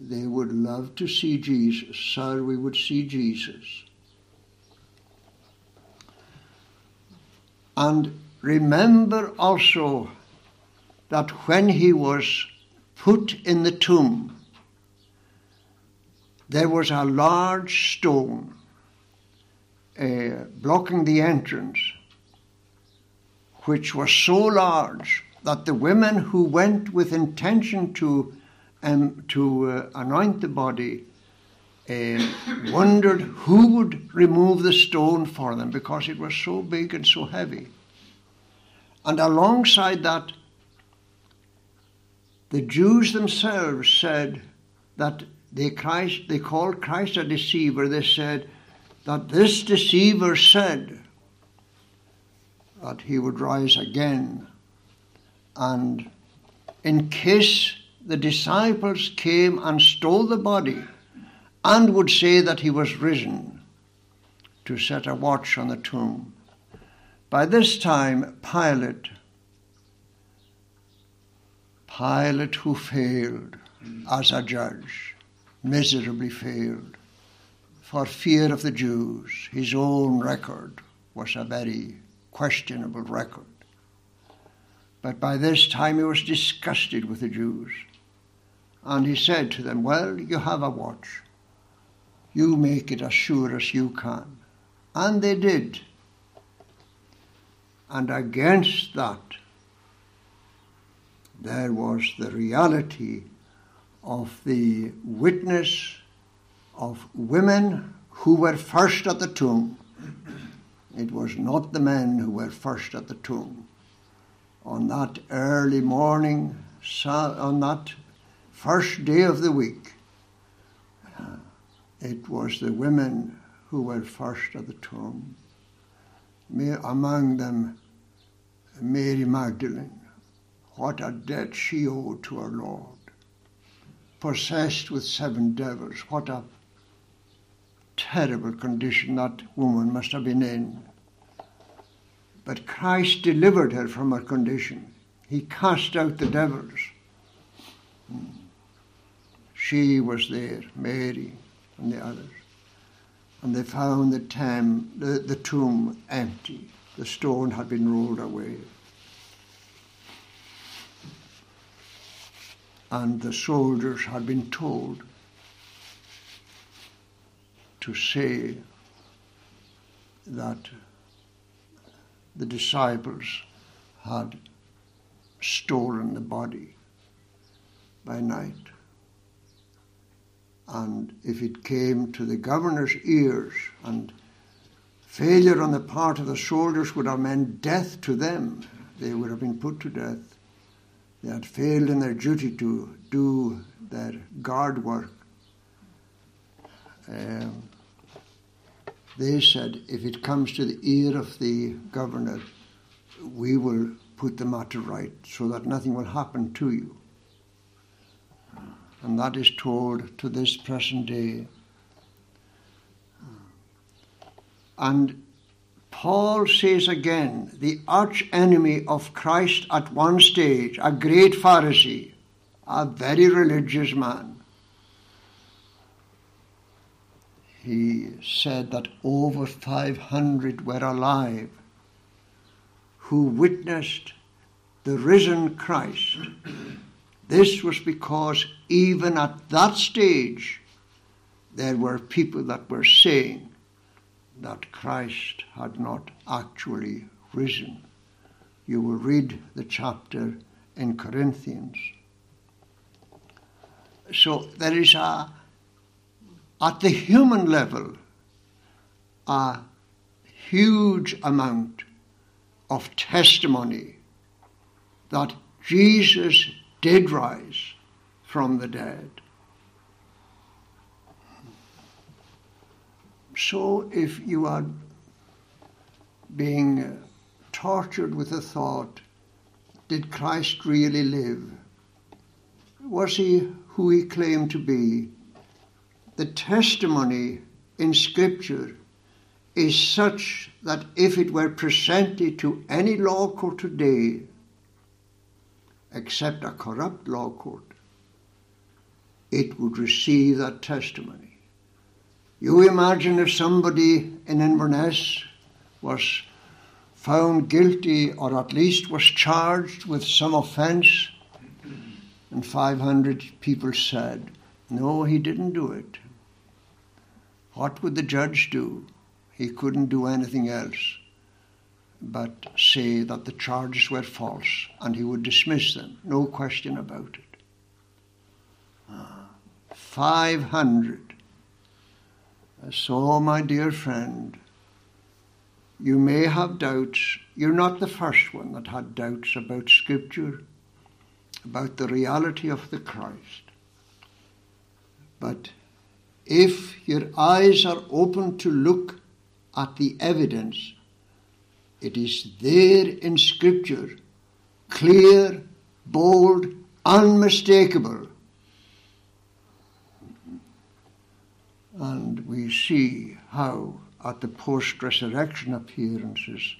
they 0.00 0.26
would 0.26 0.52
love 0.52 0.94
to 0.96 1.08
see 1.08 1.38
Jesus. 1.38 1.96
Sir, 1.96 2.42
we 2.42 2.56
would 2.56 2.76
see 2.76 3.06
Jesus. 3.06 3.84
And 7.76 8.20
remember 8.42 9.32
also 9.38 10.10
that 11.10 11.30
when 11.46 11.68
he 11.68 11.92
was 11.92 12.46
put 12.96 13.34
in 13.44 13.62
the 13.62 13.72
tomb, 13.72 14.36
there 16.48 16.68
was 16.68 16.90
a 16.90 17.04
large 17.04 17.96
stone 17.96 18.54
uh, 19.98 20.44
blocking 20.56 21.04
the 21.04 21.20
entrance, 21.20 21.78
which 23.64 23.94
was 23.94 24.10
so 24.10 24.36
large 24.36 25.24
that 25.42 25.64
the 25.64 25.74
women 25.74 26.16
who 26.16 26.44
went 26.44 26.92
with 26.92 27.12
intention 27.12 27.92
to, 27.94 28.34
um, 28.82 29.24
to 29.28 29.70
uh, 29.70 29.90
anoint 29.94 30.40
the 30.40 30.48
body 30.48 31.04
uh, 31.88 32.18
wondered 32.72 33.20
who 33.20 33.76
would 33.76 34.14
remove 34.14 34.62
the 34.62 34.72
stone 34.72 35.26
for 35.26 35.54
them 35.54 35.70
because 35.70 36.08
it 36.08 36.18
was 36.18 36.34
so 36.34 36.62
big 36.62 36.94
and 36.94 37.06
so 37.06 37.24
heavy. 37.24 37.68
And 39.04 39.18
alongside 39.18 40.02
that, 40.02 40.32
the 42.50 42.62
Jews 42.62 43.12
themselves 43.12 43.88
said 43.88 44.42
that 44.96 45.22
they, 45.52 45.70
Christ, 45.70 46.22
they 46.28 46.38
called 46.38 46.82
Christ 46.82 47.16
a 47.16 47.24
deceiver. 47.24 47.88
They 47.88 48.02
said 48.02 48.48
that 49.04 49.28
this 49.28 49.62
deceiver 49.62 50.36
said 50.36 51.00
that 52.82 53.02
he 53.02 53.18
would 53.18 53.40
rise 53.40 53.76
again. 53.76 54.46
And 55.56 56.10
in 56.82 57.08
case 57.08 57.74
the 58.04 58.16
disciples 58.16 59.10
came 59.16 59.58
and 59.58 59.80
stole 59.80 60.26
the 60.26 60.36
body 60.36 60.82
and 61.64 61.94
would 61.94 62.10
say 62.10 62.40
that 62.40 62.60
he 62.60 62.70
was 62.70 62.96
risen 62.96 63.60
to 64.64 64.78
set 64.78 65.06
a 65.06 65.14
watch 65.14 65.58
on 65.58 65.68
the 65.68 65.76
tomb. 65.76 66.32
By 67.28 67.46
this 67.46 67.78
time, 67.78 68.38
Pilate, 68.42 69.08
Pilate 71.96 72.54
who 72.54 72.74
failed 72.74 73.56
as 74.10 74.30
a 74.30 74.42
judge, 74.42 75.14
miserably 75.62 76.30
failed, 76.30 76.96
for 77.82 78.06
fear 78.06 78.52
of 78.52 78.62
the 78.62 78.70
Jews. 78.70 79.48
His 79.50 79.74
own 79.74 80.20
record 80.20 80.80
was 81.14 81.34
a 81.34 81.44
very 81.44 81.96
questionable 82.30 83.02
record. 83.02 83.44
But 85.02 85.18
by 85.18 85.36
this 85.36 85.66
time 85.66 85.96
he 85.98 86.04
was 86.04 86.22
disgusted 86.22 87.06
with 87.06 87.20
the 87.20 87.28
Jews. 87.28 87.72
And 88.84 89.06
he 89.06 89.16
said 89.16 89.50
to 89.52 89.62
them, 89.62 89.82
Well, 89.82 90.18
you 90.18 90.38
have 90.38 90.62
a 90.62 90.70
watch. 90.70 91.22
You 92.32 92.56
make 92.56 92.92
it 92.92 93.02
as 93.02 93.12
sure 93.12 93.56
as 93.56 93.74
you 93.74 93.90
can. 93.90 94.38
And 94.94 95.20
they 95.20 95.34
did. 95.34 95.80
And 97.88 98.10
against 98.10 98.94
that, 98.94 99.20
there 101.40 101.72
was 101.72 102.12
the 102.18 102.30
reality 102.30 103.22
of 104.02 104.40
the 104.44 104.92
witness 105.04 105.96
of 106.76 107.06
women 107.14 107.94
who 108.10 108.34
were 108.34 108.56
first 108.56 109.06
at 109.06 109.18
the 109.18 109.26
tomb. 109.26 109.78
It 110.96 111.12
was 111.12 111.36
not 111.36 111.72
the 111.72 111.80
men 111.80 112.18
who 112.18 112.30
were 112.30 112.50
first 112.50 112.94
at 112.94 113.08
the 113.08 113.14
tomb. 113.14 113.66
On 114.64 114.88
that 114.88 115.18
early 115.30 115.80
morning, 115.80 116.56
on 117.06 117.60
that 117.60 117.94
first 118.50 119.04
day 119.04 119.22
of 119.22 119.40
the 119.40 119.52
week, 119.52 119.94
uh, 121.18 121.36
it 122.00 122.28
was 122.28 122.60
the 122.60 122.72
women 122.72 123.40
who 123.68 123.82
were 123.82 124.02
first 124.02 124.54
at 124.54 124.66
the 124.66 124.74
tomb. 124.74 125.36
Among 126.84 127.36
them, 127.36 127.78
Mary 128.80 129.24
Magdalene. 129.24 129.99
What 130.80 131.02
a 131.02 131.12
debt 131.12 131.54
she 131.54 131.86
owed 131.86 132.22
to 132.22 132.38
her 132.38 132.48
Lord. 132.48 132.96
Possessed 134.18 134.90
with 134.90 135.04
seven 135.04 135.52
devils. 135.52 135.98
What 136.08 136.30
a 136.30 136.42
terrible 137.98 138.54
condition 138.54 139.16
that 139.16 139.42
woman 139.56 139.92
must 139.92 140.12
have 140.12 140.24
been 140.24 140.42
in. 140.42 140.82
But 142.46 142.66
Christ 142.66 143.20
delivered 143.20 143.74
her 143.74 143.88
from 143.88 144.10
her 144.12 144.22
condition. 144.22 144.94
He 145.28 145.42
cast 145.42 145.96
out 145.96 146.16
the 146.16 146.24
devils. 146.24 146.80
She 149.52 150.00
was 150.00 150.30
there, 150.30 150.62
Mary 150.74 151.32
and 151.76 151.92
the 151.92 152.02
others. 152.02 152.30
And 153.42 153.54
they 153.54 153.64
found 153.64 154.14
the, 154.14 154.20
tam, 154.20 154.90
the, 154.96 155.18
the 155.18 155.36
tomb 155.36 156.02
empty. 156.08 156.70
The 156.96 157.04
stone 157.04 157.50
had 157.50 157.68
been 157.68 157.92
rolled 157.92 158.18
away. 158.18 158.56
And 162.90 163.20
the 163.20 163.32
soldiers 163.32 164.04
had 164.04 164.26
been 164.26 164.50
told 164.50 165.02
to 167.80 167.94
say 167.94 168.56
that 170.26 170.68
the 172.36 172.46
disciples 172.46 173.42
had 174.02 174.38
stolen 175.40 176.14
the 176.14 176.20
body 176.20 176.74
by 178.04 178.20
night. 178.20 178.54
And 180.68 181.14
if 181.24 181.42
it 181.42 181.64
came 181.64 182.12
to 182.12 182.24
the 182.24 182.36
governor's 182.36 182.94
ears 183.04 183.54
and 183.84 184.12
failure 185.00 185.60
on 185.60 185.72
the 185.72 185.80
part 185.80 186.18
of 186.18 186.26
the 186.26 186.36
soldiers 186.36 186.94
would 186.94 187.06
have 187.06 187.18
meant 187.18 187.60
death 187.60 188.00
to 188.02 188.14
them, 188.14 188.62
they 188.98 189.12
would 189.12 189.30
have 189.30 189.40
been 189.40 189.58
put 189.58 189.80
to 189.80 189.90
death. 189.90 190.29
They 191.22 191.30
had 191.30 191.44
failed 191.44 191.90
in 191.90 191.98
their 191.98 192.14
duty 192.14 192.50
to 192.56 192.96
do 193.10 193.60
their 193.90 194.12
guard 194.40 194.82
work. 194.84 195.12
Um, 197.08 197.68
they 199.18 199.40
said, 199.40 199.82
if 199.88 200.04
it 200.04 200.22
comes 200.22 200.52
to 200.52 200.64
the 200.64 200.78
ear 200.82 201.18
of 201.18 201.38
the 201.38 201.74
governor, 201.92 202.40
we 203.34 203.56
will 203.56 203.90
put 204.16 204.36
the 204.36 204.44
matter 204.44 204.80
right 204.80 205.12
so 205.24 205.48
that 205.48 205.66
nothing 205.66 205.94
will 205.94 206.04
happen 206.04 206.54
to 206.54 206.70
you. 206.70 206.96
And 209.02 209.18
that 209.18 209.36
is 209.36 209.50
told 209.56 210.16
to 210.18 210.28
this 210.28 210.56
present 210.56 211.06
day. 211.06 211.46
And 214.78 215.22
Paul 215.90 216.46
says 216.46 216.88
again, 216.88 217.50
the 217.58 217.80
arch 217.86 218.28
enemy 218.32 218.84
of 218.86 219.12
Christ 219.12 219.66
at 219.70 219.92
one 219.92 220.20
stage, 220.20 220.78
a 220.82 220.92
great 220.92 221.34
Pharisee, 221.34 222.12
a 222.66 222.86
very 222.86 223.28
religious 223.28 223.94
man, 223.94 224.40
he 227.62 228.08
said 228.22 228.70
that 228.70 228.88
over 229.04 229.44
500 229.44 230.66
were 230.66 230.82
alive 230.82 231.50
who 232.98 233.24
witnessed 233.24 234.14
the 234.84 234.96
risen 234.96 235.56
Christ. 235.56 236.18
This 237.28 237.62
was 237.62 237.78
because 237.78 238.46
even 238.68 239.18
at 239.18 239.48
that 239.50 239.76
stage 239.76 240.60
there 241.54 241.76
were 241.76 241.98
people 241.98 242.42
that 242.44 242.70
were 242.70 242.84
saying 242.84 243.49
that 244.40 244.72
Christ 244.72 245.44
had 245.54 245.78
not 245.78 246.10
actually 246.28 247.06
risen. 247.32 247.84
You 248.66 248.80
will 248.80 248.96
read 248.96 249.42
the 249.54 249.64
chapter 249.64 250.38
in 250.76 250.96
Corinthians. 250.96 251.76
So 254.12 254.48
there 254.58 254.76
is 254.76 254.94
a 254.94 255.32
at 256.60 256.80
the 256.80 256.90
human 256.90 257.46
level, 257.46 257.94
a 259.26 259.60
huge 260.50 261.16
amount 261.22 261.84
of 262.68 262.94
testimony 262.96 263.96
that 265.10 265.34
Jesus 265.66 266.50
did 266.80 267.10
rise 267.10 267.74
from 268.22 268.58
the 268.58 268.68
dead. 268.68 269.10
So 273.48 273.90
if 273.92 274.20
you 274.26 274.46
are 274.46 274.66
being 276.36 277.02
tortured 277.52 278.14
with 278.14 278.30
the 278.30 278.40
thought, 278.40 279.00
did 279.88 280.10
Christ 280.10 280.64
really 280.64 281.02
live? 281.02 281.50
Was 282.82 283.16
he 283.16 283.48
who 283.68 283.90
he 283.90 284.04
claimed 284.04 284.50
to 284.52 284.58
be? 284.58 285.10
the 286.20 286.26
testimony 286.26 287.40
in 287.78 287.94
Scripture 287.94 288.76
is 289.54 289.74
such 289.74 290.50
that 290.62 290.84
if 290.94 291.16
it 291.16 291.32
were 291.32 291.48
presented 291.48 292.38
to 292.38 292.62
any 292.68 292.98
law 292.98 293.30
court 293.30 293.56
today, 293.56 294.20
except 295.94 296.44
a 296.44 296.50
corrupt 296.50 297.08
law 297.08 297.30
court, 297.30 297.64
it 299.30 299.58
would 299.58 299.78
receive 299.78 300.36
that 300.36 300.60
testimony. 300.60 301.29
You 302.40 302.66
imagine 302.66 303.18
if 303.18 303.32
somebody 303.32 304.12
in 304.26 304.40
Inverness 304.40 305.24
was 305.82 306.22
found 306.94 307.48
guilty 307.48 308.12
or 308.12 308.38
at 308.38 308.52
least 308.52 308.90
was 308.90 309.04
charged 309.04 309.86
with 309.86 310.04
some 310.04 310.34
offence, 310.34 311.08
and 312.30 312.44
500 312.44 313.24
people 313.40 313.72
said, 313.72 314.30
No, 314.68 315.04
he 315.04 315.18
didn't 315.18 315.52
do 315.52 315.72
it. 315.72 315.98
What 317.52 317.82
would 317.82 317.94
the 317.94 318.02
judge 318.02 318.50
do? 318.50 318.86
He 319.32 319.50
couldn't 319.50 319.86
do 319.86 320.06
anything 320.06 320.48
else 320.48 320.98
but 322.02 322.46
say 322.56 323.02
that 323.02 323.24
the 323.24 323.32
charges 323.32 323.90
were 323.90 324.02
false 324.02 324.66
and 324.80 324.96
he 324.96 325.04
would 325.04 325.22
dismiss 325.22 325.74
them, 325.74 325.98
no 326.02 326.26
question 326.26 326.78
about 326.78 327.16
it. 327.18 327.42
Ah, 328.88 329.28
500. 329.74 331.09
So, 332.68 333.18
my 333.20 333.40
dear 333.40 333.72
friend, 333.72 334.38
you 335.80 335.98
may 335.98 336.26
have 336.26 336.58
doubts. 336.58 337.18
You're 337.34 337.54
not 337.54 337.80
the 337.80 337.88
first 337.88 338.34
one 338.34 338.52
that 338.52 338.66
had 338.66 338.94
doubts 338.94 339.34
about 339.34 339.70
Scripture, 339.70 340.42
about 341.42 341.78
the 341.78 341.88
reality 341.88 342.50
of 342.50 342.70
the 342.70 342.78
Christ. 342.78 343.44
But 345.18 345.50
if 346.26 346.86
your 346.86 347.08
eyes 347.16 347.64
are 347.64 347.82
open 347.90 348.36
to 348.38 348.50
look 348.50 349.00
at 349.56 349.76
the 349.76 349.96
evidence, 349.98 350.74
it 351.80 351.96
is 351.96 352.28
there 352.42 352.88
in 352.88 353.16
Scripture, 353.16 353.96
clear, 354.68 355.42
bold, 355.86 356.46
unmistakable. 356.84 358.06
And 361.80 362.26
we 362.26 362.52
see 362.52 363.16
how, 363.30 363.72
at 364.04 364.20
the 364.20 364.28
post 364.28 364.82
resurrection 364.82 365.54
appearances, 365.54 366.54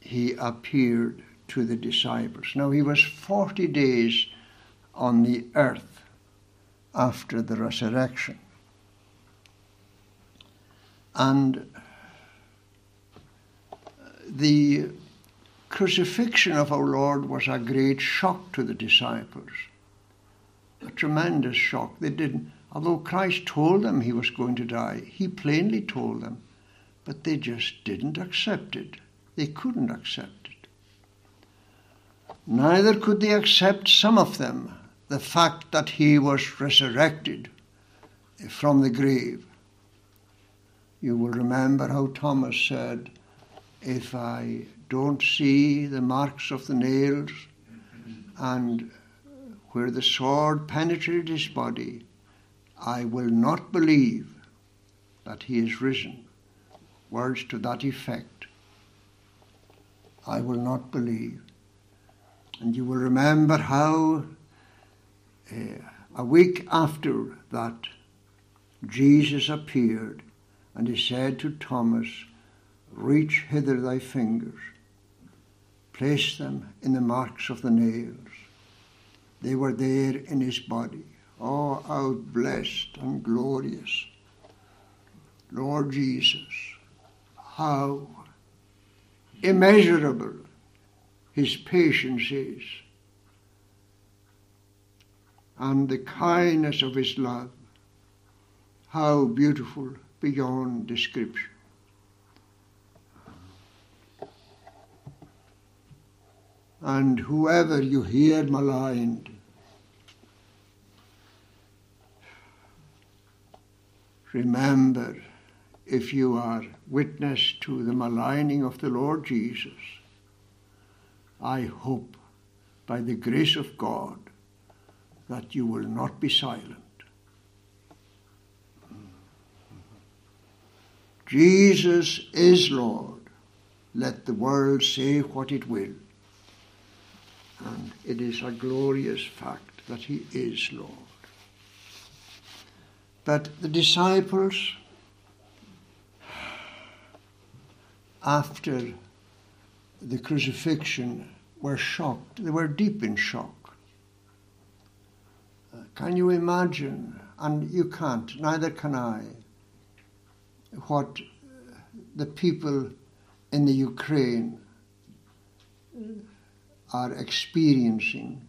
he 0.00 0.34
appeared 0.34 1.20
to 1.48 1.64
the 1.64 1.74
disciples. 1.74 2.52
Now, 2.54 2.70
he 2.70 2.80
was 2.80 3.02
40 3.02 3.66
days 3.66 4.26
on 4.94 5.24
the 5.24 5.44
earth 5.56 6.02
after 6.94 7.42
the 7.42 7.56
resurrection. 7.56 8.38
And 11.16 11.68
uh, 13.72 13.76
the 14.28 14.90
crucifixion 15.70 16.52
of 16.52 16.70
our 16.70 16.84
Lord 16.84 17.28
was 17.28 17.48
a 17.48 17.58
great 17.58 18.00
shock 18.00 18.52
to 18.52 18.62
the 18.62 18.74
disciples. 18.74 19.50
A 20.86 20.90
tremendous 20.92 21.56
shock. 21.56 21.98
They 21.98 22.10
didn't, 22.10 22.52
although 22.72 22.98
Christ 22.98 23.46
told 23.46 23.82
them 23.82 24.00
he 24.00 24.12
was 24.12 24.30
going 24.30 24.54
to 24.56 24.64
die, 24.64 25.02
he 25.06 25.28
plainly 25.28 25.80
told 25.80 26.22
them, 26.22 26.42
but 27.04 27.24
they 27.24 27.36
just 27.36 27.82
didn't 27.84 28.18
accept 28.18 28.76
it. 28.76 28.96
They 29.36 29.46
couldn't 29.46 29.90
accept 29.90 30.48
it. 30.48 30.68
Neither 32.46 32.94
could 32.94 33.20
they 33.20 33.32
accept 33.32 33.88
some 33.88 34.18
of 34.18 34.38
them 34.38 34.74
the 35.08 35.20
fact 35.20 35.72
that 35.72 35.90
he 35.90 36.18
was 36.18 36.60
resurrected 36.60 37.50
from 38.48 38.80
the 38.80 38.90
grave. 38.90 39.44
You 41.00 41.16
will 41.16 41.30
remember 41.30 41.88
how 41.88 42.08
Thomas 42.08 42.56
said, 42.56 43.10
If 43.82 44.14
I 44.14 44.66
don't 44.88 45.22
see 45.22 45.86
the 45.86 46.00
marks 46.00 46.50
of 46.50 46.66
the 46.66 46.74
nails 46.74 47.32
and 48.38 48.90
where 49.70 49.90
the 49.90 50.02
sword 50.02 50.68
penetrated 50.68 51.28
his 51.28 51.48
body, 51.48 52.04
I 52.80 53.04
will 53.04 53.28
not 53.28 53.72
believe 53.72 54.34
that 55.24 55.44
he 55.44 55.58
is 55.58 55.82
risen. 55.82 56.24
Words 57.10 57.44
to 57.44 57.58
that 57.58 57.84
effect. 57.84 58.46
I 60.26 60.40
will 60.40 60.60
not 60.60 60.90
believe. 60.90 61.42
And 62.60 62.74
you 62.74 62.84
will 62.84 62.96
remember 62.96 63.56
how 63.56 64.24
uh, 65.52 65.56
a 66.16 66.24
week 66.24 66.66
after 66.70 67.38
that, 67.50 67.86
Jesus 68.86 69.48
appeared 69.48 70.22
and 70.74 70.88
he 70.88 70.96
said 70.96 71.38
to 71.40 71.50
Thomas, 71.50 72.08
Reach 72.92 73.44
hither 73.48 73.80
thy 73.80 73.98
fingers, 73.98 74.60
place 75.92 76.38
them 76.38 76.72
in 76.82 76.92
the 76.92 77.00
marks 77.00 77.50
of 77.50 77.62
the 77.62 77.70
nails. 77.70 78.16
They 79.42 79.54
were 79.54 79.72
there 79.72 80.16
in 80.16 80.40
his 80.40 80.58
body. 80.58 81.04
Oh, 81.40 81.82
how 81.86 82.12
blessed 82.12 82.98
and 83.00 83.22
glorious. 83.22 84.04
Lord 85.50 85.92
Jesus, 85.92 86.52
how 87.36 88.06
immeasurable 89.42 90.34
his 91.32 91.56
patience 91.56 92.30
is, 92.30 92.62
and 95.58 95.88
the 95.88 95.98
kindness 95.98 96.82
of 96.82 96.94
his 96.94 97.16
love, 97.16 97.50
how 98.88 99.24
beautiful 99.24 99.90
beyond 100.20 100.86
description. 100.86 101.48
And 106.82 107.18
whoever 107.18 107.82
you 107.82 108.02
hear 108.02 108.44
maligned, 108.44 109.28
remember 114.32 115.16
if 115.86 116.12
you 116.12 116.36
are 116.36 116.64
witness 116.88 117.52
to 117.60 117.82
the 117.84 117.92
maligning 117.92 118.62
of 118.64 118.78
the 118.78 118.88
Lord 118.88 119.24
Jesus, 119.24 119.72
I 121.42 121.62
hope 121.62 122.16
by 122.86 123.00
the 123.00 123.14
grace 123.14 123.56
of 123.56 123.76
God 123.76 124.18
that 125.28 125.54
you 125.54 125.66
will 125.66 125.88
not 125.88 126.20
be 126.20 126.28
silent. 126.28 126.76
Jesus 131.26 132.26
is 132.32 132.70
Lord. 132.70 133.20
Let 133.94 134.26
the 134.26 134.34
world 134.34 134.82
say 134.82 135.20
what 135.20 135.52
it 135.52 135.68
will. 135.68 135.94
And 137.64 137.92
it 138.04 138.20
is 138.20 138.42
a 138.42 138.50
glorious 138.50 139.24
fact 139.24 139.86
that 139.88 140.00
he 140.00 140.26
is 140.32 140.72
Lord. 140.72 141.09
But 143.24 143.48
the 143.60 143.68
disciples, 143.68 144.72
after 148.24 148.92
the 150.00 150.18
crucifixion, 150.18 151.28
were 151.60 151.76
shocked. 151.76 152.42
They 152.42 152.50
were 152.50 152.66
deep 152.66 153.02
in 153.02 153.16
shock. 153.16 153.76
Uh, 155.74 155.82
can 155.94 156.16
you 156.16 156.30
imagine? 156.30 157.20
And 157.38 157.70
you 157.70 157.84
can't, 157.84 158.38
neither 158.40 158.70
can 158.70 158.94
I, 158.94 159.22
what 160.86 161.20
the 162.16 162.26
people 162.26 162.90
in 163.52 163.64
the 163.64 163.72
Ukraine 163.72 164.58
are 166.92 167.12
experiencing 167.12 168.46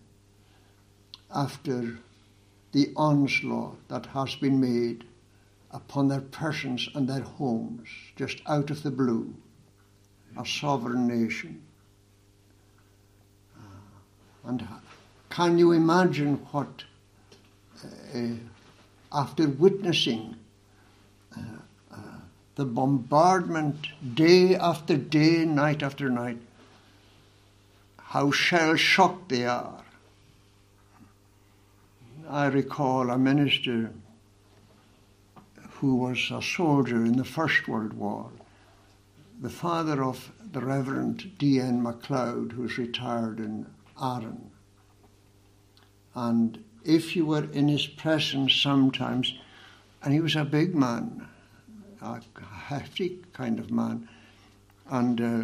after 1.33 1.97
the 2.71 2.91
onslaught 2.95 3.77
that 3.89 4.05
has 4.07 4.35
been 4.35 4.59
made 4.59 5.03
upon 5.71 6.07
their 6.07 6.21
persons 6.21 6.89
and 6.95 7.07
their 7.07 7.21
homes, 7.21 7.87
just 8.15 8.41
out 8.47 8.69
of 8.69 8.83
the 8.83 8.91
blue, 8.91 9.33
a 10.37 10.45
sovereign 10.45 11.07
nation. 11.07 11.61
And 14.43 14.67
can 15.29 15.57
you 15.57 15.71
imagine 15.71 16.35
what, 16.51 16.83
uh, 17.83 18.19
after 19.11 19.47
witnessing 19.47 20.35
uh, 21.37 21.41
uh, 21.91 21.97
the 22.55 22.65
bombardment 22.65 23.87
day 24.15 24.55
after 24.55 24.97
day, 24.97 25.45
night 25.45 25.83
after 25.83 26.09
night, 26.09 26.39
how 27.97 28.31
shell 28.31 28.75
shocked 28.75 29.29
they 29.29 29.45
are? 29.45 29.83
I 32.31 32.47
recall 32.47 33.09
a 33.09 33.17
minister 33.17 33.91
who 35.71 35.95
was 35.97 36.31
a 36.31 36.41
soldier 36.41 37.03
in 37.03 37.17
the 37.17 37.25
First 37.25 37.67
World 37.67 37.91
War, 37.91 38.31
the 39.41 39.49
father 39.49 40.01
of 40.01 40.31
the 40.53 40.61
Reverend 40.61 41.37
D.N. 41.37 41.83
MacLeod, 41.83 42.53
who's 42.53 42.77
retired 42.77 43.39
in 43.39 43.65
Arran. 44.01 44.49
And 46.15 46.63
if 46.85 47.17
you 47.17 47.25
were 47.25 47.51
in 47.51 47.67
his 47.67 47.85
presence 47.85 48.55
sometimes, 48.55 49.37
and 50.01 50.13
he 50.13 50.21
was 50.21 50.37
a 50.37 50.45
big 50.45 50.73
man, 50.73 51.27
a 52.01 52.21
hefty 52.45 53.19
kind 53.33 53.59
of 53.59 53.71
man, 53.71 54.07
and 54.89 55.19
uh, 55.19 55.43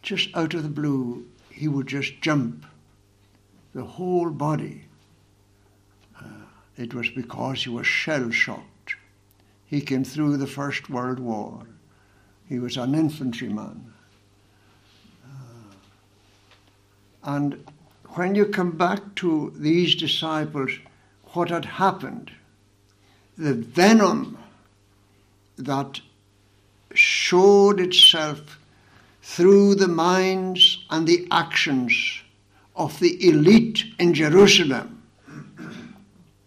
just 0.00 0.34
out 0.34 0.54
of 0.54 0.62
the 0.62 0.70
blue, 0.70 1.26
he 1.50 1.68
would 1.68 1.86
just 1.86 2.22
jump 2.22 2.64
the 3.74 3.84
whole 3.84 4.30
body 4.30 4.83
it 6.76 6.94
was 6.94 7.08
because 7.10 7.64
he 7.64 7.70
was 7.70 7.86
shell 7.86 8.30
shocked. 8.30 8.96
He 9.66 9.80
came 9.80 10.04
through 10.04 10.36
the 10.36 10.46
First 10.46 10.90
World 10.90 11.18
War. 11.18 11.66
He 12.48 12.58
was 12.58 12.76
an 12.76 12.94
infantryman. 12.94 13.92
Uh, 15.24 15.74
and 17.22 17.64
when 18.10 18.34
you 18.34 18.46
come 18.46 18.72
back 18.72 19.14
to 19.16 19.52
these 19.56 19.94
disciples, 19.94 20.72
what 21.32 21.50
had 21.50 21.64
happened, 21.64 22.30
the 23.36 23.54
venom 23.54 24.38
that 25.56 26.00
showed 26.92 27.80
itself 27.80 28.58
through 29.22 29.74
the 29.74 29.88
minds 29.88 30.84
and 30.90 31.06
the 31.06 31.26
actions 31.30 32.20
of 32.76 32.98
the 33.00 33.28
elite 33.28 33.84
in 33.98 34.14
Jerusalem 34.14 34.93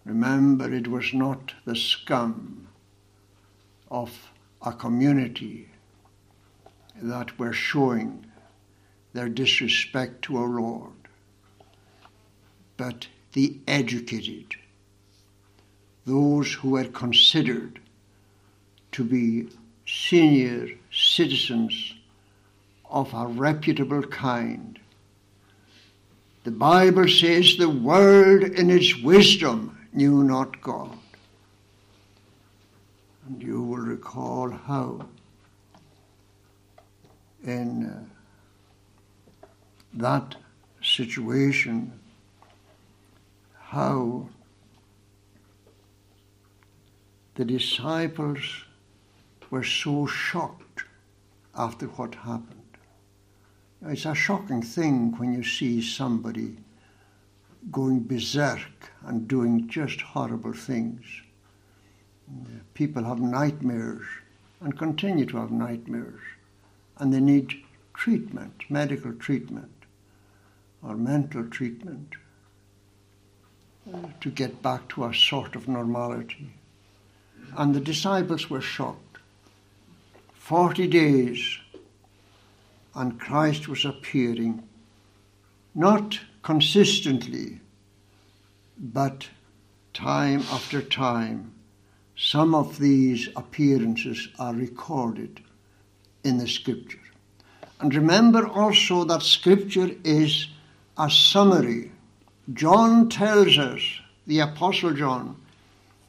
Remember, 0.08 0.74
it 0.74 0.88
was 0.88 1.14
not 1.14 1.54
the 1.66 1.76
scum 1.76 2.70
of 3.92 4.32
a 4.62 4.72
community 4.72 5.68
that 7.02 7.38
were 7.38 7.52
showing 7.52 8.26
their 9.12 9.28
disrespect 9.28 10.22
to 10.22 10.38
our 10.38 10.48
Lord, 10.48 10.94
but 12.78 13.10
the 13.34 13.60
educated, 13.68 14.56
those 16.06 16.54
who 16.54 16.70
were 16.70 16.86
considered 16.86 17.82
to 18.94 19.04
be 19.04 19.50
senior 19.86 20.70
citizens 20.90 21.96
of 22.90 23.14
a 23.14 23.28
reputable 23.28 24.04
kind. 24.04 24.80
The 26.46 26.52
Bible 26.52 27.10
says 27.10 27.58
the 27.58 27.70
world 27.70 28.44
in 28.44 28.70
its 28.70 28.96
wisdom 29.04 29.77
knew 29.94 30.24
not 30.24 30.62
God. 30.62 30.98
And 33.28 33.42
you 33.42 33.62
will 33.62 33.78
recall 33.78 34.50
how 34.50 35.08
in 37.44 37.86
uh, 37.86 39.48
that 39.94 40.36
situation, 40.82 41.92
how 43.60 44.28
the 47.36 47.46
disciples 47.46 48.64
were 49.50 49.64
so 49.64 50.06
shocked 50.06 50.84
after 51.56 51.88
what 51.88 52.16
happened. 52.16 52.58
It's 53.84 54.06
a 54.06 54.16
shocking 54.16 54.62
thing 54.62 55.18
when 55.18 55.34
you 55.34 55.44
see 55.44 55.82
somebody 55.82 56.58
going 57.72 58.00
berserk 58.02 58.92
and 59.06 59.28
doing 59.28 59.68
just 59.68 60.02
horrible 60.02 60.54
things. 60.54 61.04
People 62.74 63.04
have 63.04 63.20
nightmares 63.20 64.06
and 64.62 64.78
continue 64.78 65.26
to 65.26 65.38
have 65.38 65.52
nightmares, 65.52 66.22
and 66.98 67.14
they 67.14 67.20
need 67.20 67.54
treatment, 67.94 68.64
medical 68.70 69.14
treatment, 69.14 69.72
or 70.82 70.96
mental 70.96 71.48
treatment 71.48 72.14
to 74.20 74.30
get 74.30 74.62
back 74.62 74.88
to 74.90 75.06
a 75.06 75.14
sort 75.14 75.56
of 75.56 75.68
normality. 75.68 76.52
And 77.58 77.74
the 77.74 77.80
disciples 77.80 78.50
were 78.50 78.62
shocked. 78.62 79.18
Forty 80.34 80.88
days, 80.88 81.60
and 82.96 83.20
Christ 83.20 83.68
was 83.68 83.86
appearing, 83.86 84.64
not 85.76 86.20
consistently, 86.48 87.60
but 88.80 89.28
time 89.94 90.40
after 90.50 90.82
time. 90.82 91.54
Some 92.16 92.56
of 92.56 92.80
these 92.80 93.28
appearances 93.36 94.30
are 94.40 94.54
recorded 94.54 95.42
in 96.24 96.38
the 96.38 96.48
scripture. 96.48 97.04
And 97.82 97.94
remember 97.94 98.48
also 98.48 99.04
that 99.04 99.24
scripture 99.24 99.92
is 100.06 100.48
a 100.98 101.10
summary. 101.10 101.92
John 102.54 103.10
tells 103.10 103.58
us, 103.58 103.82
the 104.26 104.40
Apostle 104.40 104.94
John, 104.94 105.36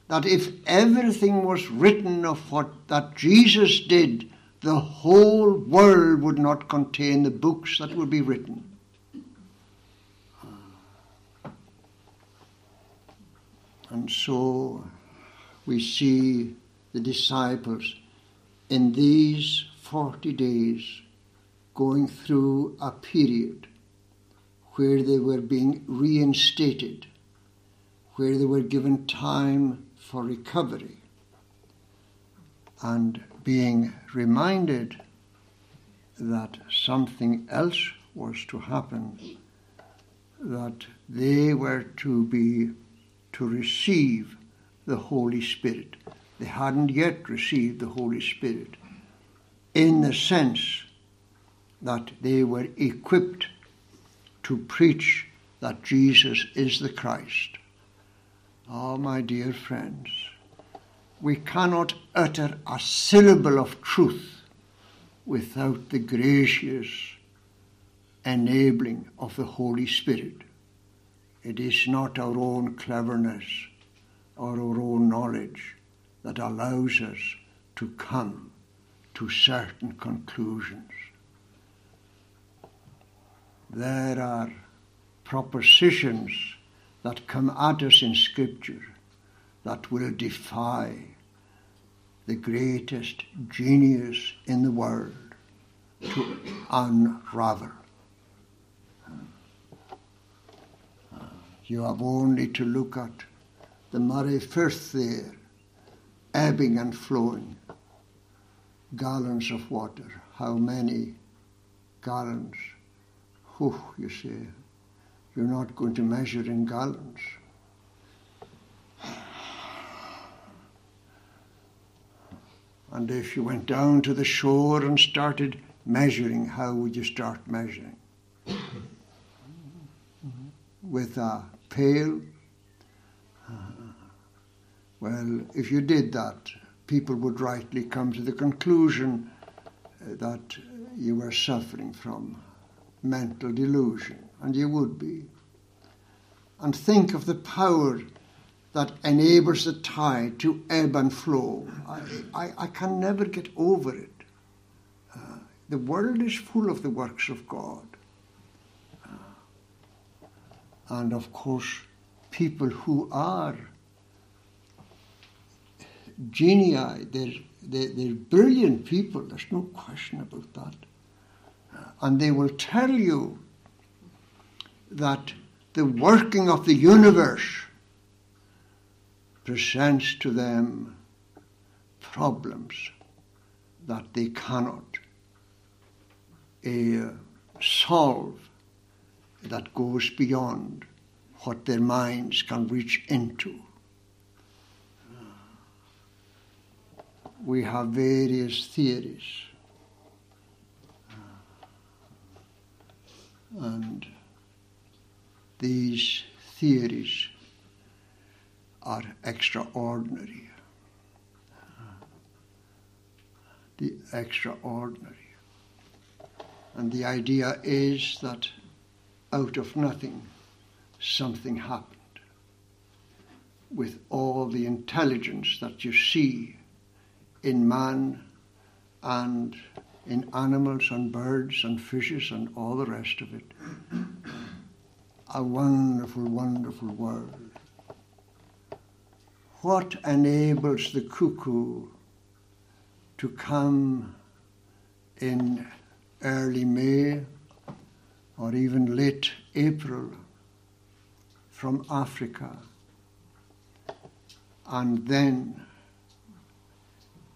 that 0.06 0.24
if 0.24 0.52
everything 0.68 1.42
was 1.42 1.68
written 1.68 2.24
of 2.24 2.52
what 2.52 2.86
that 2.86 3.16
Jesus 3.16 3.80
did, 3.80 4.30
the 4.60 4.78
whole 4.78 5.54
world 5.54 6.22
would 6.22 6.38
not 6.38 6.68
contain 6.68 7.24
the 7.24 7.32
books 7.32 7.78
that 7.78 7.96
would 7.96 8.08
be 8.08 8.20
written. 8.20 8.67
And 13.90 14.10
so 14.10 14.84
we 15.64 15.80
see 15.80 16.54
the 16.92 17.00
disciples 17.00 17.94
in 18.68 18.92
these 18.92 19.64
40 19.82 20.32
days 20.32 21.02
going 21.74 22.06
through 22.06 22.76
a 22.80 22.90
period 22.90 23.66
where 24.74 25.02
they 25.02 25.18
were 25.18 25.40
being 25.40 25.84
reinstated, 25.86 27.06
where 28.16 28.36
they 28.36 28.44
were 28.44 28.60
given 28.60 29.06
time 29.06 29.86
for 29.96 30.22
recovery, 30.22 30.98
and 32.82 33.22
being 33.42 33.92
reminded 34.14 35.00
that 36.18 36.58
something 36.70 37.46
else 37.50 37.90
was 38.14 38.44
to 38.46 38.58
happen, 38.58 39.38
that 40.40 40.86
they 41.08 41.54
were 41.54 41.82
to 41.82 42.24
be 42.24 42.70
to 43.32 43.48
receive 43.48 44.36
the 44.86 44.96
Holy 44.96 45.40
Spirit. 45.40 45.96
They 46.38 46.46
hadn't 46.46 46.90
yet 46.90 47.28
received 47.28 47.80
the 47.80 47.88
Holy 47.88 48.20
Spirit 48.20 48.74
in 49.74 50.00
the 50.00 50.14
sense 50.14 50.82
that 51.82 52.10
they 52.20 52.42
were 52.44 52.66
equipped 52.76 53.46
to 54.44 54.56
preach 54.56 55.26
that 55.60 55.82
Jesus 55.82 56.46
is 56.54 56.80
the 56.80 56.88
Christ. 56.88 57.58
Oh, 58.70 58.96
my 58.96 59.20
dear 59.20 59.52
friends, 59.52 60.08
we 61.20 61.36
cannot 61.36 61.94
utter 62.14 62.58
a 62.66 62.78
syllable 62.78 63.58
of 63.58 63.80
truth 63.82 64.42
without 65.26 65.90
the 65.90 65.98
gracious 65.98 66.88
enabling 68.24 69.08
of 69.18 69.36
the 69.36 69.44
Holy 69.44 69.86
Spirit. 69.86 70.36
It 71.48 71.58
is 71.58 71.88
not 71.88 72.18
our 72.18 72.36
own 72.36 72.74
cleverness 72.74 73.68
or 74.36 74.60
our 74.60 74.78
own 74.78 75.08
knowledge 75.08 75.76
that 76.22 76.38
allows 76.38 77.00
us 77.00 77.36
to 77.76 77.88
come 77.96 78.50
to 79.14 79.30
certain 79.30 79.92
conclusions. 79.92 80.92
There 83.70 84.20
are 84.20 84.52
propositions 85.24 86.32
that 87.02 87.26
come 87.26 87.48
at 87.48 87.82
us 87.82 88.02
in 88.02 88.14
Scripture 88.14 88.84
that 89.64 89.90
will 89.90 90.10
defy 90.10 90.98
the 92.26 92.36
greatest 92.36 93.24
genius 93.48 94.34
in 94.44 94.64
the 94.64 94.70
world 94.70 95.16
to 96.02 96.38
unravel. 96.70 97.77
You 101.68 101.82
have 101.82 102.00
only 102.00 102.48
to 102.48 102.64
look 102.64 102.96
at 102.96 103.24
the 103.90 104.00
Moray 104.00 104.38
Firth 104.38 104.92
there, 104.92 105.34
ebbing 106.32 106.78
and 106.78 106.96
flowing, 106.96 107.56
gallons 108.96 109.50
of 109.50 109.70
water. 109.70 110.22
How 110.36 110.54
many 110.54 111.16
gallons? 112.02 112.54
Whew, 113.58 113.78
you 113.98 114.08
say, 114.08 114.46
you're 115.36 115.44
not 115.44 115.76
going 115.76 115.94
to 115.96 116.02
measure 116.02 116.40
in 116.40 116.64
gallons. 116.64 117.20
And 122.90 123.10
if 123.10 123.36
you 123.36 123.42
went 123.42 123.66
down 123.66 124.00
to 124.02 124.14
the 124.14 124.24
shore 124.24 124.82
and 124.82 124.98
started 124.98 125.60
measuring, 125.84 126.46
how 126.46 126.72
would 126.72 126.96
you 126.96 127.04
start 127.04 127.46
measuring? 127.46 127.96
With 130.82 131.18
a 131.18 131.44
pail? 131.68 132.20
Well, 135.00 135.42
if 135.54 135.70
you 135.70 135.80
did 135.80 136.12
that, 136.12 136.50
people 136.86 137.14
would 137.16 137.40
rightly 137.40 137.84
come 137.84 138.12
to 138.12 138.20
the 138.20 138.32
conclusion 138.32 139.30
that 140.00 140.56
you 140.96 141.14
were 141.14 141.30
suffering 141.30 141.92
from 141.92 142.42
mental 143.02 143.52
delusion, 143.52 144.28
and 144.42 144.56
you 144.56 144.68
would 144.68 144.98
be. 144.98 145.24
And 146.60 146.74
think 146.74 147.14
of 147.14 147.26
the 147.26 147.36
power 147.36 148.00
that 148.72 148.92
enables 149.04 149.64
the 149.64 149.74
tide 149.74 150.38
to 150.40 150.62
ebb 150.68 150.96
and 150.96 151.12
flow. 151.12 151.68
I, 151.86 152.00
I, 152.34 152.52
I 152.58 152.66
can 152.66 152.98
never 152.98 153.24
get 153.24 153.48
over 153.56 153.94
it. 153.94 154.12
Uh, 155.14 155.38
the 155.68 155.78
world 155.78 156.20
is 156.22 156.34
full 156.34 156.70
of 156.70 156.82
the 156.82 156.90
works 156.90 157.28
of 157.28 157.46
God. 157.46 157.86
And 160.88 161.12
of 161.12 161.32
course, 161.32 161.80
people 162.30 162.68
who 162.68 163.08
are 163.12 163.56
genii, 166.30 167.04
they're, 167.10 167.32
they're, 167.62 167.88
they're 167.88 168.14
brilliant 168.14 168.86
people, 168.86 169.22
there's 169.22 169.46
no 169.50 169.62
question 169.74 170.20
about 170.20 170.52
that. 170.54 170.74
And 172.00 172.20
they 172.20 172.30
will 172.30 172.48
tell 172.48 172.90
you 172.90 173.38
that 174.90 175.32
the 175.74 175.84
working 175.84 176.48
of 176.48 176.64
the 176.64 176.74
universe 176.74 177.62
presents 179.44 180.14
to 180.16 180.30
them 180.30 180.96
problems 182.00 182.90
that 183.86 184.04
they 184.12 184.28
cannot 184.28 184.98
uh, 186.66 187.10
solve 187.60 188.47
that 189.44 189.74
goes 189.74 190.10
beyond 190.10 190.84
what 191.40 191.64
their 191.64 191.80
minds 191.80 192.42
can 192.42 192.66
reach 192.68 193.04
into. 193.08 193.60
We 197.44 197.62
have 197.62 197.88
various 197.88 198.66
theories. 198.66 199.22
And 203.58 204.04
these 205.58 206.24
theories 206.58 207.28
are 208.82 209.02
extraordinary. 209.24 210.50
The 213.78 213.94
extraordinary. 214.12 215.14
And 216.74 216.92
the 216.92 217.04
idea 217.04 217.60
is 217.62 218.18
that 218.22 218.48
out 219.32 219.56
of 219.56 219.76
nothing, 219.76 220.22
something 221.00 221.56
happened. 221.56 221.96
With 223.70 223.98
all 224.08 224.46
the 224.46 224.66
intelligence 224.66 225.58
that 225.60 225.84
you 225.84 225.92
see 225.92 226.56
in 227.42 227.68
man 227.68 228.24
and 229.02 229.54
in 230.06 230.28
animals 230.32 230.90
and 230.90 231.12
birds 231.12 231.64
and 231.64 231.80
fishes 231.80 232.30
and 232.30 232.48
all 232.56 232.76
the 232.76 232.86
rest 232.86 233.20
of 233.20 233.34
it. 233.34 233.52
A 235.34 235.42
wonderful, 235.42 236.24
wonderful 236.24 236.88
world. 236.88 237.50
What 239.60 239.96
enables 240.06 240.92
the 240.92 241.02
cuckoo 241.02 241.88
to 243.18 243.28
come 243.30 244.14
in 245.20 245.66
early 246.22 246.64
May 246.64 247.24
or 248.38 248.54
even 248.54 248.94
late 248.94 249.32
April 249.54 250.10
from 251.50 251.84
Africa 251.90 252.56
and 254.70 255.06
then 255.08 255.60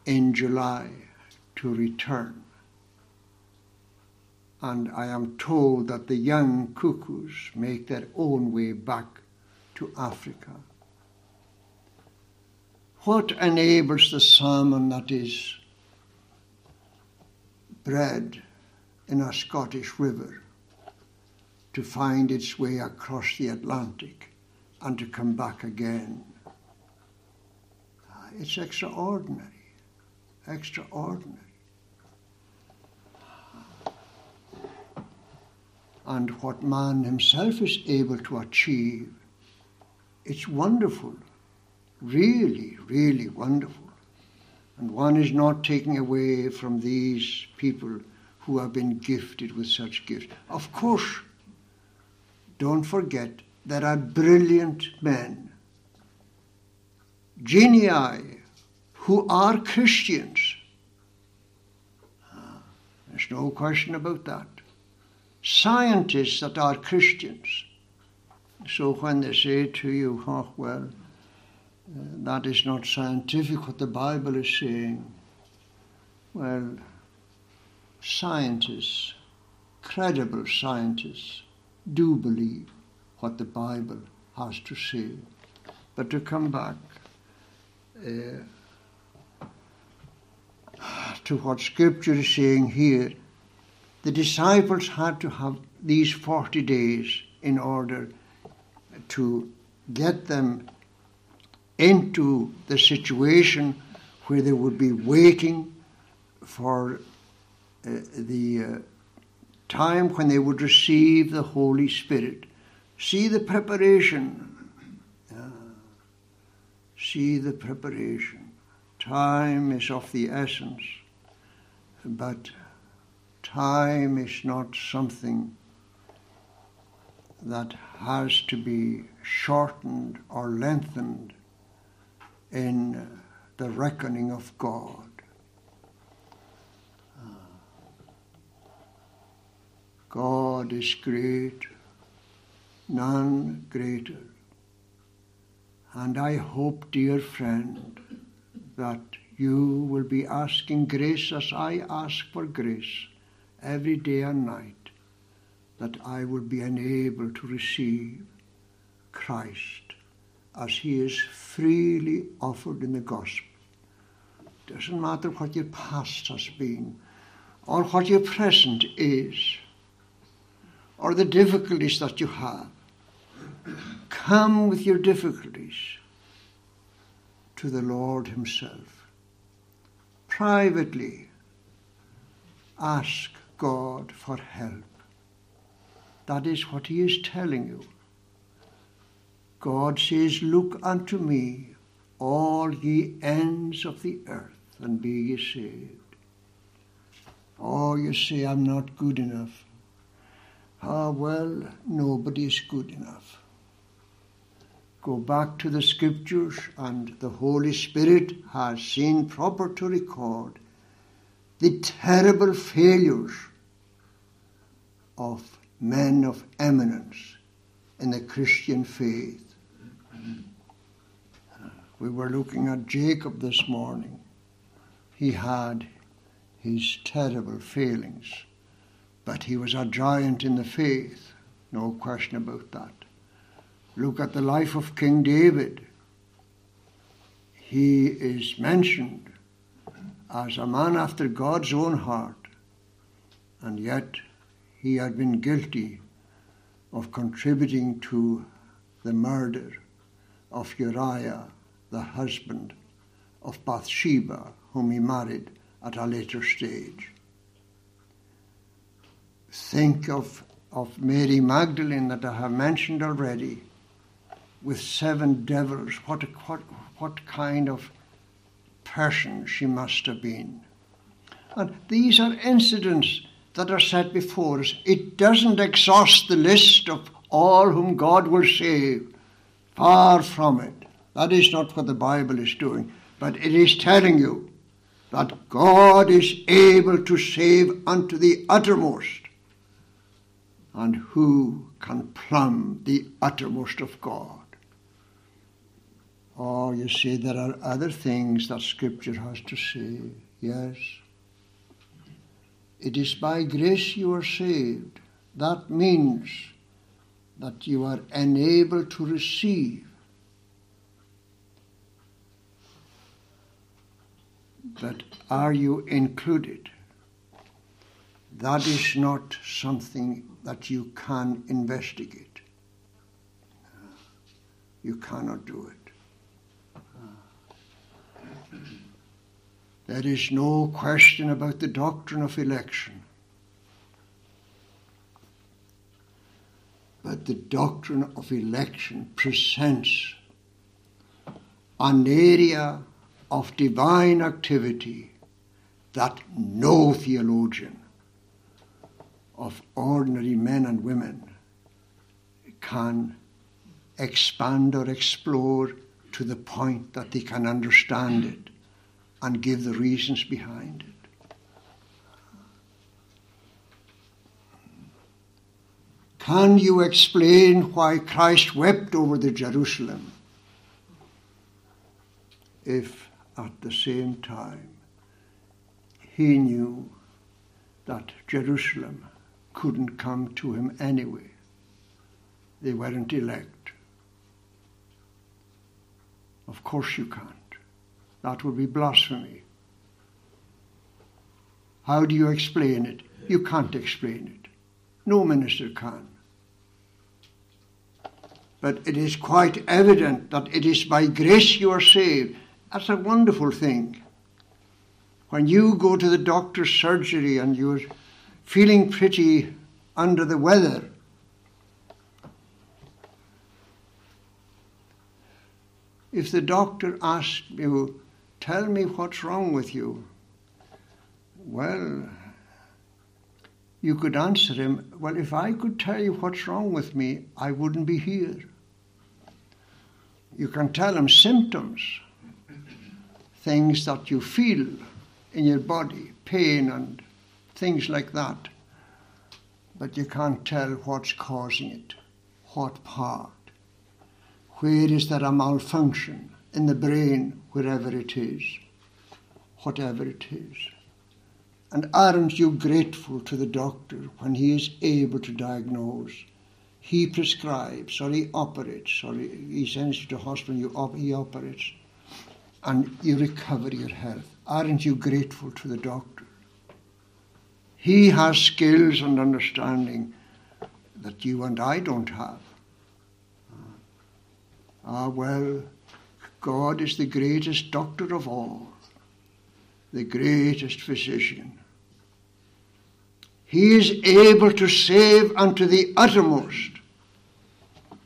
in 0.04 0.32
July 0.32 0.88
to 1.56 1.74
return. 1.74 2.42
And 4.60 4.92
I 4.94 5.06
am 5.06 5.36
told 5.38 5.88
that 5.88 6.06
the 6.06 6.14
young 6.14 6.72
cuckoos 6.74 7.50
make 7.54 7.88
their 7.88 8.06
own 8.14 8.52
way 8.52 8.72
back 8.72 9.06
to 9.76 9.92
Africa. 9.98 10.52
What 13.00 13.32
enables 13.32 14.12
the 14.12 14.20
salmon 14.20 14.90
that 14.90 15.10
is 15.10 15.56
bred 17.82 18.40
in 19.08 19.20
a 19.20 19.32
Scottish 19.32 19.98
river 19.98 20.41
to 21.72 21.82
find 21.82 22.30
its 22.30 22.58
way 22.58 22.78
across 22.78 23.36
the 23.38 23.48
Atlantic 23.48 24.30
and 24.82 24.98
to 24.98 25.06
come 25.06 25.34
back 25.34 25.64
again? 25.64 26.24
Ah, 28.10 28.28
it's 28.38 28.58
extraordinary. 28.58 29.48
Extraordinary. 30.46 31.38
And 36.06 36.30
what 36.42 36.62
man 36.62 37.04
himself 37.04 37.62
is 37.62 37.78
able 37.86 38.18
to 38.18 38.38
achieve, 38.38 39.12
it's 40.24 40.48
wonderful. 40.48 41.14
Really, 42.00 42.76
really 42.86 43.28
wonderful. 43.28 43.90
And 44.78 44.90
one 44.90 45.16
is 45.16 45.32
not 45.32 45.62
taking 45.62 45.96
away 45.96 46.48
from 46.48 46.80
these 46.80 47.46
people 47.56 48.00
who 48.40 48.58
have 48.58 48.72
been 48.72 48.98
gifted 48.98 49.56
with 49.56 49.68
such 49.68 50.04
gifts. 50.06 50.26
Of 50.50 50.72
course, 50.72 51.20
don't 52.62 52.84
forget, 52.84 53.30
there 53.66 53.84
are 53.84 53.96
brilliant 53.96 54.84
men 55.02 55.50
genii 57.42 58.38
who 58.92 59.26
are 59.28 59.58
Christians. 59.58 60.56
There's 63.08 63.30
no 63.30 63.50
question 63.50 63.94
about 63.94 64.24
that. 64.24 64.46
Scientists 65.42 66.40
that 66.40 66.56
are 66.56 66.76
Christians. 66.76 67.64
So 68.68 68.94
when 68.94 69.20
they 69.20 69.34
say 69.34 69.66
to 69.66 69.90
you, 69.90 70.22
oh, 70.26 70.48
well, 70.56 70.88
uh, 70.88 72.04
that 72.28 72.46
is 72.46 72.64
not 72.64 72.86
scientific 72.86 73.66
what 73.66 73.78
the 73.78 73.88
Bible 73.88 74.36
is 74.36 74.58
saying, 74.58 75.04
well, 76.32 76.76
scientists, 78.00 79.14
credible 79.82 80.46
scientists, 80.46 81.42
do 81.90 82.16
believe 82.16 82.68
what 83.18 83.38
the 83.38 83.44
Bible 83.44 84.00
has 84.36 84.58
to 84.60 84.74
say. 84.74 85.10
But 85.94 86.10
to 86.10 86.20
come 86.20 86.50
back, 86.50 86.76
uh, 87.98 88.42
to 91.24 91.36
what 91.36 91.60
Scripture 91.60 92.14
is 92.14 92.28
saying 92.28 92.70
here, 92.70 93.12
the 94.02 94.10
disciples 94.10 94.88
had 94.88 95.20
to 95.20 95.28
have 95.28 95.56
these 95.82 96.12
40 96.12 96.62
days 96.62 97.22
in 97.42 97.58
order 97.58 98.08
to 99.08 99.52
get 99.92 100.26
them 100.26 100.68
into 101.78 102.52
the 102.68 102.78
situation 102.78 103.80
where 104.26 104.42
they 104.42 104.52
would 104.52 104.78
be 104.78 104.92
waiting 104.92 105.74
for 106.44 107.00
uh, 107.86 107.90
the 108.16 108.64
uh, 108.64 108.78
time 109.72 110.10
when 110.10 110.28
they 110.28 110.38
would 110.38 110.60
receive 110.60 111.32
the 111.32 111.42
Holy 111.42 111.88
Spirit. 111.88 112.44
See 112.98 113.26
the 113.26 113.40
preparation. 113.40 114.48
see 116.98 117.38
the 117.38 117.52
preparation. 117.52 118.52
Time 118.98 119.72
is 119.72 119.90
of 119.90 120.12
the 120.12 120.28
essence, 120.30 120.82
but 122.04 122.50
time 123.42 124.18
is 124.18 124.44
not 124.44 124.76
something 124.76 125.56
that 127.40 127.72
has 127.98 128.42
to 128.42 128.56
be 128.62 129.04
shortened 129.22 130.18
or 130.28 130.50
lengthened 130.50 131.32
in 132.52 133.20
the 133.56 133.70
reckoning 133.70 134.30
of 134.30 134.52
God. 134.58 135.11
God 140.12 140.74
is 140.74 140.94
great, 140.94 141.62
none 142.86 143.64
greater. 143.70 144.18
And 145.94 146.18
I 146.18 146.36
hope, 146.36 146.90
dear 146.90 147.18
friend, 147.18 147.98
that 148.76 149.00
you 149.38 149.86
will 149.88 150.04
be 150.04 150.26
asking 150.26 150.84
grace 150.86 151.32
as 151.32 151.50
I 151.54 151.86
ask 151.88 152.26
for 152.30 152.44
grace 152.44 153.06
every 153.62 153.96
day 153.96 154.20
and 154.20 154.44
night, 154.44 154.90
that 155.78 155.96
I 156.04 156.24
will 156.24 156.42
be 156.42 156.60
enabled 156.60 157.36
to 157.36 157.46
receive 157.46 158.26
Christ 159.12 159.94
as 160.54 160.72
he 160.72 161.00
is 161.00 161.18
freely 161.18 162.26
offered 162.38 162.82
in 162.82 162.92
the 162.92 163.00
gospel. 163.00 163.48
It 164.44 164.74
doesn't 164.74 165.00
matter 165.00 165.30
what 165.30 165.56
your 165.56 165.64
past 165.72 166.28
has 166.28 166.50
been 166.58 167.00
or 167.66 167.84
what 167.84 168.08
your 168.08 168.20
present 168.20 168.84
is 168.98 169.56
or 171.02 171.14
the 171.14 171.24
difficulties 171.24 171.98
that 171.98 172.20
you 172.20 172.28
have. 172.28 172.68
Come 174.08 174.68
with 174.68 174.86
your 174.86 174.98
difficulties 174.98 175.74
to 177.56 177.68
the 177.70 177.82
Lord 177.82 178.28
Himself. 178.28 179.04
Privately, 180.28 181.28
ask 182.78 183.32
God 183.58 184.12
for 184.12 184.36
help. 184.36 184.84
That 186.26 186.46
is 186.46 186.70
what 186.72 186.86
He 186.86 187.00
is 187.00 187.20
telling 187.20 187.66
you. 187.66 187.80
God 189.58 189.98
says, 189.98 190.40
Look 190.40 190.78
unto 190.84 191.18
me, 191.18 191.74
all 192.20 192.72
ye 192.72 193.14
ends 193.22 193.84
of 193.84 194.02
the 194.02 194.20
earth, 194.28 194.54
and 194.78 195.02
be 195.02 195.10
ye 195.10 195.36
saved. 195.36 196.16
Oh, 197.58 197.96
you 197.96 198.14
say, 198.14 198.44
I'm 198.44 198.62
not 198.62 198.96
good 198.96 199.18
enough. 199.18 199.64
Ah, 200.82 201.10
well, 201.10 201.62
nobody 201.86 202.44
is 202.44 202.60
good 202.60 202.90
enough 202.90 203.42
go 205.02 205.16
back 205.16 205.58
to 205.58 205.68
the 205.68 205.82
scriptures, 205.82 206.58
and 206.78 207.16
the 207.18 207.28
Holy 207.28 207.72
Spirit 207.72 208.32
has 208.52 208.80
seen 208.80 209.28
proper 209.28 209.68
to 209.74 209.88
record 209.88 210.60
the 211.58 211.80
terrible 211.80 212.54
failures 212.54 213.32
of 215.18 215.58
men 215.80 216.24
of 216.24 216.44
eminence 216.58 217.36
in 217.98 218.10
the 218.12 218.20
Christian 218.20 218.84
faith. 218.84 219.54
We 221.98 222.08
were 222.08 222.30
looking 222.30 222.68
at 222.68 222.86
Jacob 222.86 223.40
this 223.40 223.68
morning. 223.68 224.20
He 225.14 225.32
had 225.32 225.86
his 226.58 226.98
terrible 227.04 227.58
failings, 227.58 228.32
but 229.24 229.44
he 229.44 229.56
was 229.56 229.74
a 229.74 229.84
giant 229.84 230.42
in 230.42 230.56
the 230.56 230.64
faith, 230.64 231.32
no 231.70 231.92
question 231.92 232.36
about 232.36 232.70
that. 232.72 232.92
Look 233.96 234.20
at 234.20 234.32
the 234.32 234.40
life 234.40 234.74
of 234.74 234.96
King 234.96 235.22
David. 235.22 235.86
He 237.52 238.06
is 238.06 238.58
mentioned 238.58 239.32
as 240.32 240.58
a 240.58 240.66
man 240.66 240.96
after 240.96 241.28
God's 241.28 241.72
own 241.72 241.98
heart, 241.98 242.48
and 243.60 243.78
yet 243.78 244.16
he 244.80 244.96
had 244.96 245.16
been 245.16 245.40
guilty 245.40 246.00
of 246.92 247.12
contributing 247.12 248.00
to 248.00 248.44
the 249.04 249.12
murder 249.12 249.72
of 250.50 250.74
Uriah, 250.78 251.48
the 251.90 252.00
husband 252.00 252.72
of 253.42 253.64
Bathsheba, 253.64 254.52
whom 254.72 254.90
he 254.90 254.98
married 254.98 255.50
at 255.82 255.96
a 255.96 256.06
later 256.06 256.42
stage. 256.42 257.11
Think 259.52 260.08
of, 260.08 260.42
of 260.72 260.98
Mary 260.98 261.38
Magdalene 261.38 262.08
that 262.08 262.24
I 262.24 262.34
have 262.34 262.52
mentioned 262.52 263.02
already 263.02 263.62
with 264.62 264.80
seven 264.80 265.44
devils. 265.44 265.94
What, 266.06 266.22
what, 266.48 266.60
what 266.96 267.26
kind 267.26 267.68
of 267.68 267.90
person 268.84 269.44
she 269.44 269.66
must 269.66 270.06
have 270.06 270.22
been. 270.22 270.62
And 271.54 271.76
these 271.88 272.18
are 272.18 272.32
incidents 272.42 273.26
that 273.52 273.70
are 273.70 273.78
set 273.78 274.14
before 274.14 274.60
us. 274.60 274.74
It 274.86 275.18
doesn't 275.18 275.60
exhaust 275.60 276.28
the 276.28 276.36
list 276.36 276.88
of 276.88 277.10
all 277.28 277.68
whom 277.68 277.96
God 277.96 278.28
will 278.28 278.46
save. 278.46 279.14
Far 279.76 280.22
from 280.22 280.60
it. 280.60 280.88
That 281.14 281.30
is 281.30 281.52
not 281.52 281.76
what 281.76 281.86
the 281.86 281.94
Bible 281.94 282.38
is 282.38 282.54
doing. 282.54 282.90
But 283.18 283.36
it 283.36 283.54
is 283.54 283.76
telling 283.76 284.18
you 284.18 284.50
that 285.10 285.50
God 285.50 286.10
is 286.10 286.40
able 286.48 287.04
to 287.04 287.18
save 287.18 287.86
unto 287.86 288.16
the 288.16 288.46
uttermost. 288.48 289.21
And 290.74 290.96
who 290.96 291.70
can 291.80 292.08
plumb 292.08 292.80
the 292.84 293.06
uttermost 293.20 293.80
of 293.80 294.00
God? 294.00 294.40
Oh, 296.38 296.72
you 296.72 296.88
see, 296.88 297.16
there 297.16 297.36
are 297.36 297.56
other 297.62 297.90
things 297.90 298.48
that 298.48 298.62
Scripture 298.62 299.20
has 299.20 299.40
to 299.42 299.56
say. 299.56 299.98
Yes. 300.40 300.76
It 302.80 302.96
is 302.96 303.14
by 303.14 303.42
grace 303.44 303.96
you 303.96 304.12
are 304.14 304.24
saved. 304.24 304.98
That 305.36 305.70
means 305.70 306.30
that 307.38 307.66
you 307.66 307.84
are 307.84 308.00
enabled 308.14 308.90
to 308.92 309.06
receive. 309.06 309.86
But 314.80 315.02
are 315.30 315.52
you 315.52 315.80
included? 315.80 316.70
That 318.38 318.66
is 318.66 318.96
not 318.96 319.36
something 319.44 320.31
that 320.44 320.70
you 320.70 320.92
can 320.94 321.44
investigate. 321.48 322.40
Uh, 323.64 323.86
you 324.82 324.96
cannot 324.96 325.44
do 325.44 325.70
it. 325.70 325.92
Uh, 326.76 326.80
there 329.86 330.06
is 330.06 330.30
no 330.30 330.72
question 330.74 331.30
about 331.30 331.60
the 331.60 331.68
doctrine 331.68 332.22
of 332.22 332.38
election. 332.38 333.02
But 337.04 337.26
the 337.26 337.34
doctrine 337.34 338.12
of 338.16 338.30
election 338.30 339.10
presents 339.16 340.14
an 341.80 342.06
area 342.06 342.80
of 343.30 343.56
divine 343.56 344.22
activity 344.22 345.10
that 345.94 346.20
no 346.36 346.92
theologian 346.92 347.81
of 349.42 349.60
ordinary 349.74 350.36
men 350.36 350.64
and 350.66 350.84
women 350.84 351.20
can 352.60 353.16
expand 353.98 354.72
or 354.76 354.88
explore 354.88 355.72
to 356.12 356.22
the 356.22 356.36
point 356.36 356.92
that 356.92 357.10
they 357.10 357.20
can 357.20 357.44
understand 357.44 358.24
it 358.24 358.50
and 359.20 359.42
give 359.42 359.64
the 359.64 359.72
reasons 359.72 360.22
behind 360.22 360.84
it. 360.86 361.34
Can 366.20 366.58
you 366.58 366.80
explain 366.80 367.72
why 367.72 367.98
Christ 367.98 368.54
wept 368.54 368.94
over 368.94 369.18
the 369.18 369.32
Jerusalem 369.32 370.12
if 372.64 373.10
at 373.36 373.60
the 373.60 373.72
same 373.72 374.22
time 374.22 374.68
he 375.98 376.38
knew 376.38 376.88
that 377.86 378.12
Jerusalem 378.28 379.08
couldn't 379.54 379.98
come 379.98 380.32
to 380.34 380.52
him 380.52 380.76
anyway? 380.80 381.30
They 382.60 382.72
weren't 382.72 383.12
elect. 383.12 383.72
Of 386.48 386.62
course 386.64 386.98
you 386.98 387.06
can't. 387.06 387.28
That 388.22 388.44
would 388.44 388.56
be 388.56 388.66
blasphemy. 388.66 389.42
How 391.84 392.04
do 392.04 392.14
you 392.14 392.28
explain 392.28 392.86
it? 392.86 393.02
You 393.28 393.42
can't 393.42 393.74
explain 393.74 394.38
it. 394.38 394.50
No 395.04 395.24
minister 395.24 395.70
can. 395.70 396.06
But 398.60 398.86
it 398.86 398.96
is 398.96 399.16
quite 399.16 399.64
evident 399.66 400.30
that 400.30 400.54
it 400.54 400.64
is 400.64 400.84
by 400.84 401.08
grace 401.08 401.56
you 401.56 401.72
are 401.72 401.80
saved. 401.80 402.36
That's 402.72 402.88
a 402.88 402.96
wonderful 402.96 403.50
thing. 403.50 404.02
When 405.30 405.48
you 405.48 405.74
go 405.74 405.96
to 405.96 406.08
the 406.08 406.18
doctor's 406.18 406.70
surgery 406.70 407.38
and 407.38 407.56
you're 407.56 407.80
feeling 408.44 408.90
pretty 408.90 409.54
under 409.96 410.24
the 410.24 410.38
weather, 410.38 410.84
if 416.12 416.30
the 416.30 416.40
doctor 416.40 416.98
asks 417.02 417.44
you, 417.50 418.00
Tell 418.40 418.66
me 418.66 418.86
what's 418.86 419.22
wrong 419.22 419.52
with 419.52 419.72
you. 419.72 420.04
Well, 421.44 422.08
you 423.80 423.94
could 423.94 424.16
answer 424.16 424.54
him, 424.54 424.92
Well, 424.98 425.16
if 425.16 425.32
I 425.32 425.52
could 425.52 425.78
tell 425.78 426.02
you 426.02 426.14
what's 426.14 426.46
wrong 426.46 426.72
with 426.72 426.94
me, 426.94 427.24
I 427.36 427.52
wouldn't 427.52 427.86
be 427.86 427.98
here. 427.98 428.36
You 430.36 430.48
can 430.48 430.72
tell 430.72 430.96
him 430.96 431.08
symptoms, 431.08 431.82
things 433.42 433.84
that 433.84 434.10
you 434.10 434.20
feel 434.20 434.66
in 435.34 435.44
your 435.44 435.58
body, 435.58 436.12
pain 436.24 436.70
and 436.70 437.01
things 437.62 437.88
like 437.88 438.12
that. 438.12 438.48
But 439.78 439.96
you 439.96 440.04
can't 440.04 440.44
tell 440.44 440.70
what's 440.84 441.12
causing 441.12 441.70
it, 441.70 441.94
what 442.54 442.84
part. 442.84 443.30
Where 444.60 444.92
is 444.92 445.08
there 445.08 445.24
a 445.24 445.32
malfunction? 445.32 446.32
in 446.54 446.66
the 446.66 446.74
brain, 446.74 447.40
wherever 447.52 447.90
it 447.96 448.16
is, 448.16 448.42
whatever 449.62 450.04
it 450.04 450.26
is. 450.30 450.56
And 451.70 451.88
aren't 451.94 452.38
you 452.38 452.52
grateful 452.52 453.20
to 453.20 453.36
the 453.36 453.46
doctor 453.46 454.10
when 454.18 454.34
he 454.34 454.54
is 454.54 454.70
able 454.82 455.20
to 455.20 455.32
diagnose? 455.32 456.12
He 456.80 457.06
prescribes 457.06 458.00
or 458.00 458.10
he 458.10 458.28
operates 458.34 459.02
or 459.02 459.14
he 459.14 459.66
sends 459.66 460.00
you 460.02 460.08
to 460.08 460.18
hospital, 460.18 460.56
you 460.56 460.72
op- 460.74 460.96
he 460.96 461.14
operates, 461.14 461.72
and 462.64 462.98
you 463.02 463.16
recover 463.16 463.68
your 463.68 463.88
health. 463.88 464.36
Aren't 464.46 464.84
you 464.84 464.94
grateful 464.94 465.50
to 465.52 465.68
the 465.68 465.78
doctor? 465.78 466.21
He 467.82 468.10
has 468.10 468.38
skills 468.38 469.00
and 469.00 469.18
understanding 469.18 470.14
that 471.00 471.24
you 471.24 471.42
and 471.42 471.58
I 471.58 471.80
don't 471.80 472.08
have. 472.10 472.38
Ah, 474.86 475.08
well, 475.08 475.64
God 476.40 476.80
is 476.80 476.96
the 476.96 477.06
greatest 477.06 477.72
doctor 477.72 478.14
of 478.14 478.28
all, 478.28 478.68
the 479.92 480.04
greatest 480.04 480.80
physician. 480.80 481.58
He 483.46 483.74
is 483.74 483.90
able 484.04 484.52
to 484.52 484.68
save 484.68 485.36
unto 485.36 485.66
the 485.66 485.92
uttermost. 485.96 486.70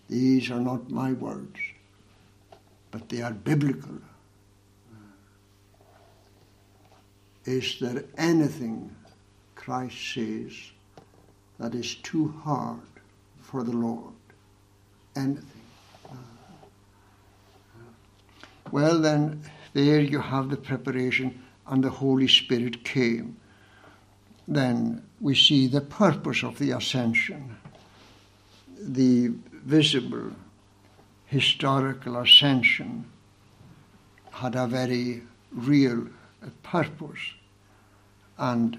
These 0.09 0.51
are 0.51 0.59
not 0.59 0.89
my 0.89 1.13
words, 1.13 1.61
but 2.91 3.11
they 3.11 3.21
are 3.21 3.35
biblical. 3.35 3.99
Is 7.45 7.79
there 7.79 8.05
anything 8.17 8.91
Christ 9.67 10.15
says 10.15 10.53
that 11.59 11.75
is 11.75 11.97
too 11.97 12.29
hard 12.45 12.79
for 13.43 13.65
the 13.65 13.73
Lord? 13.73 14.15
Anything? 15.17 15.67
Uh, 16.09 16.15
well, 18.71 19.01
then, 19.01 19.43
there 19.73 19.99
you 19.99 20.21
have 20.21 20.51
the 20.51 20.57
preparation, 20.57 21.43
and 21.67 21.83
the 21.83 21.91
Holy 21.91 22.29
Spirit 22.29 22.85
came. 22.85 23.39
Then 24.47 25.03
we 25.21 25.35
see 25.35 25.67
the 25.67 25.81
purpose 25.81 26.45
of 26.45 26.61
the 26.61 26.71
ascension, 26.71 27.57
the 28.79 29.33
visible 29.65 30.31
historical 31.25 32.19
ascension 32.19 33.05
had 34.31 34.55
a 34.55 34.69
very 34.69 35.25
real 35.51 36.07
purpose. 36.63 37.35
And 38.39 38.79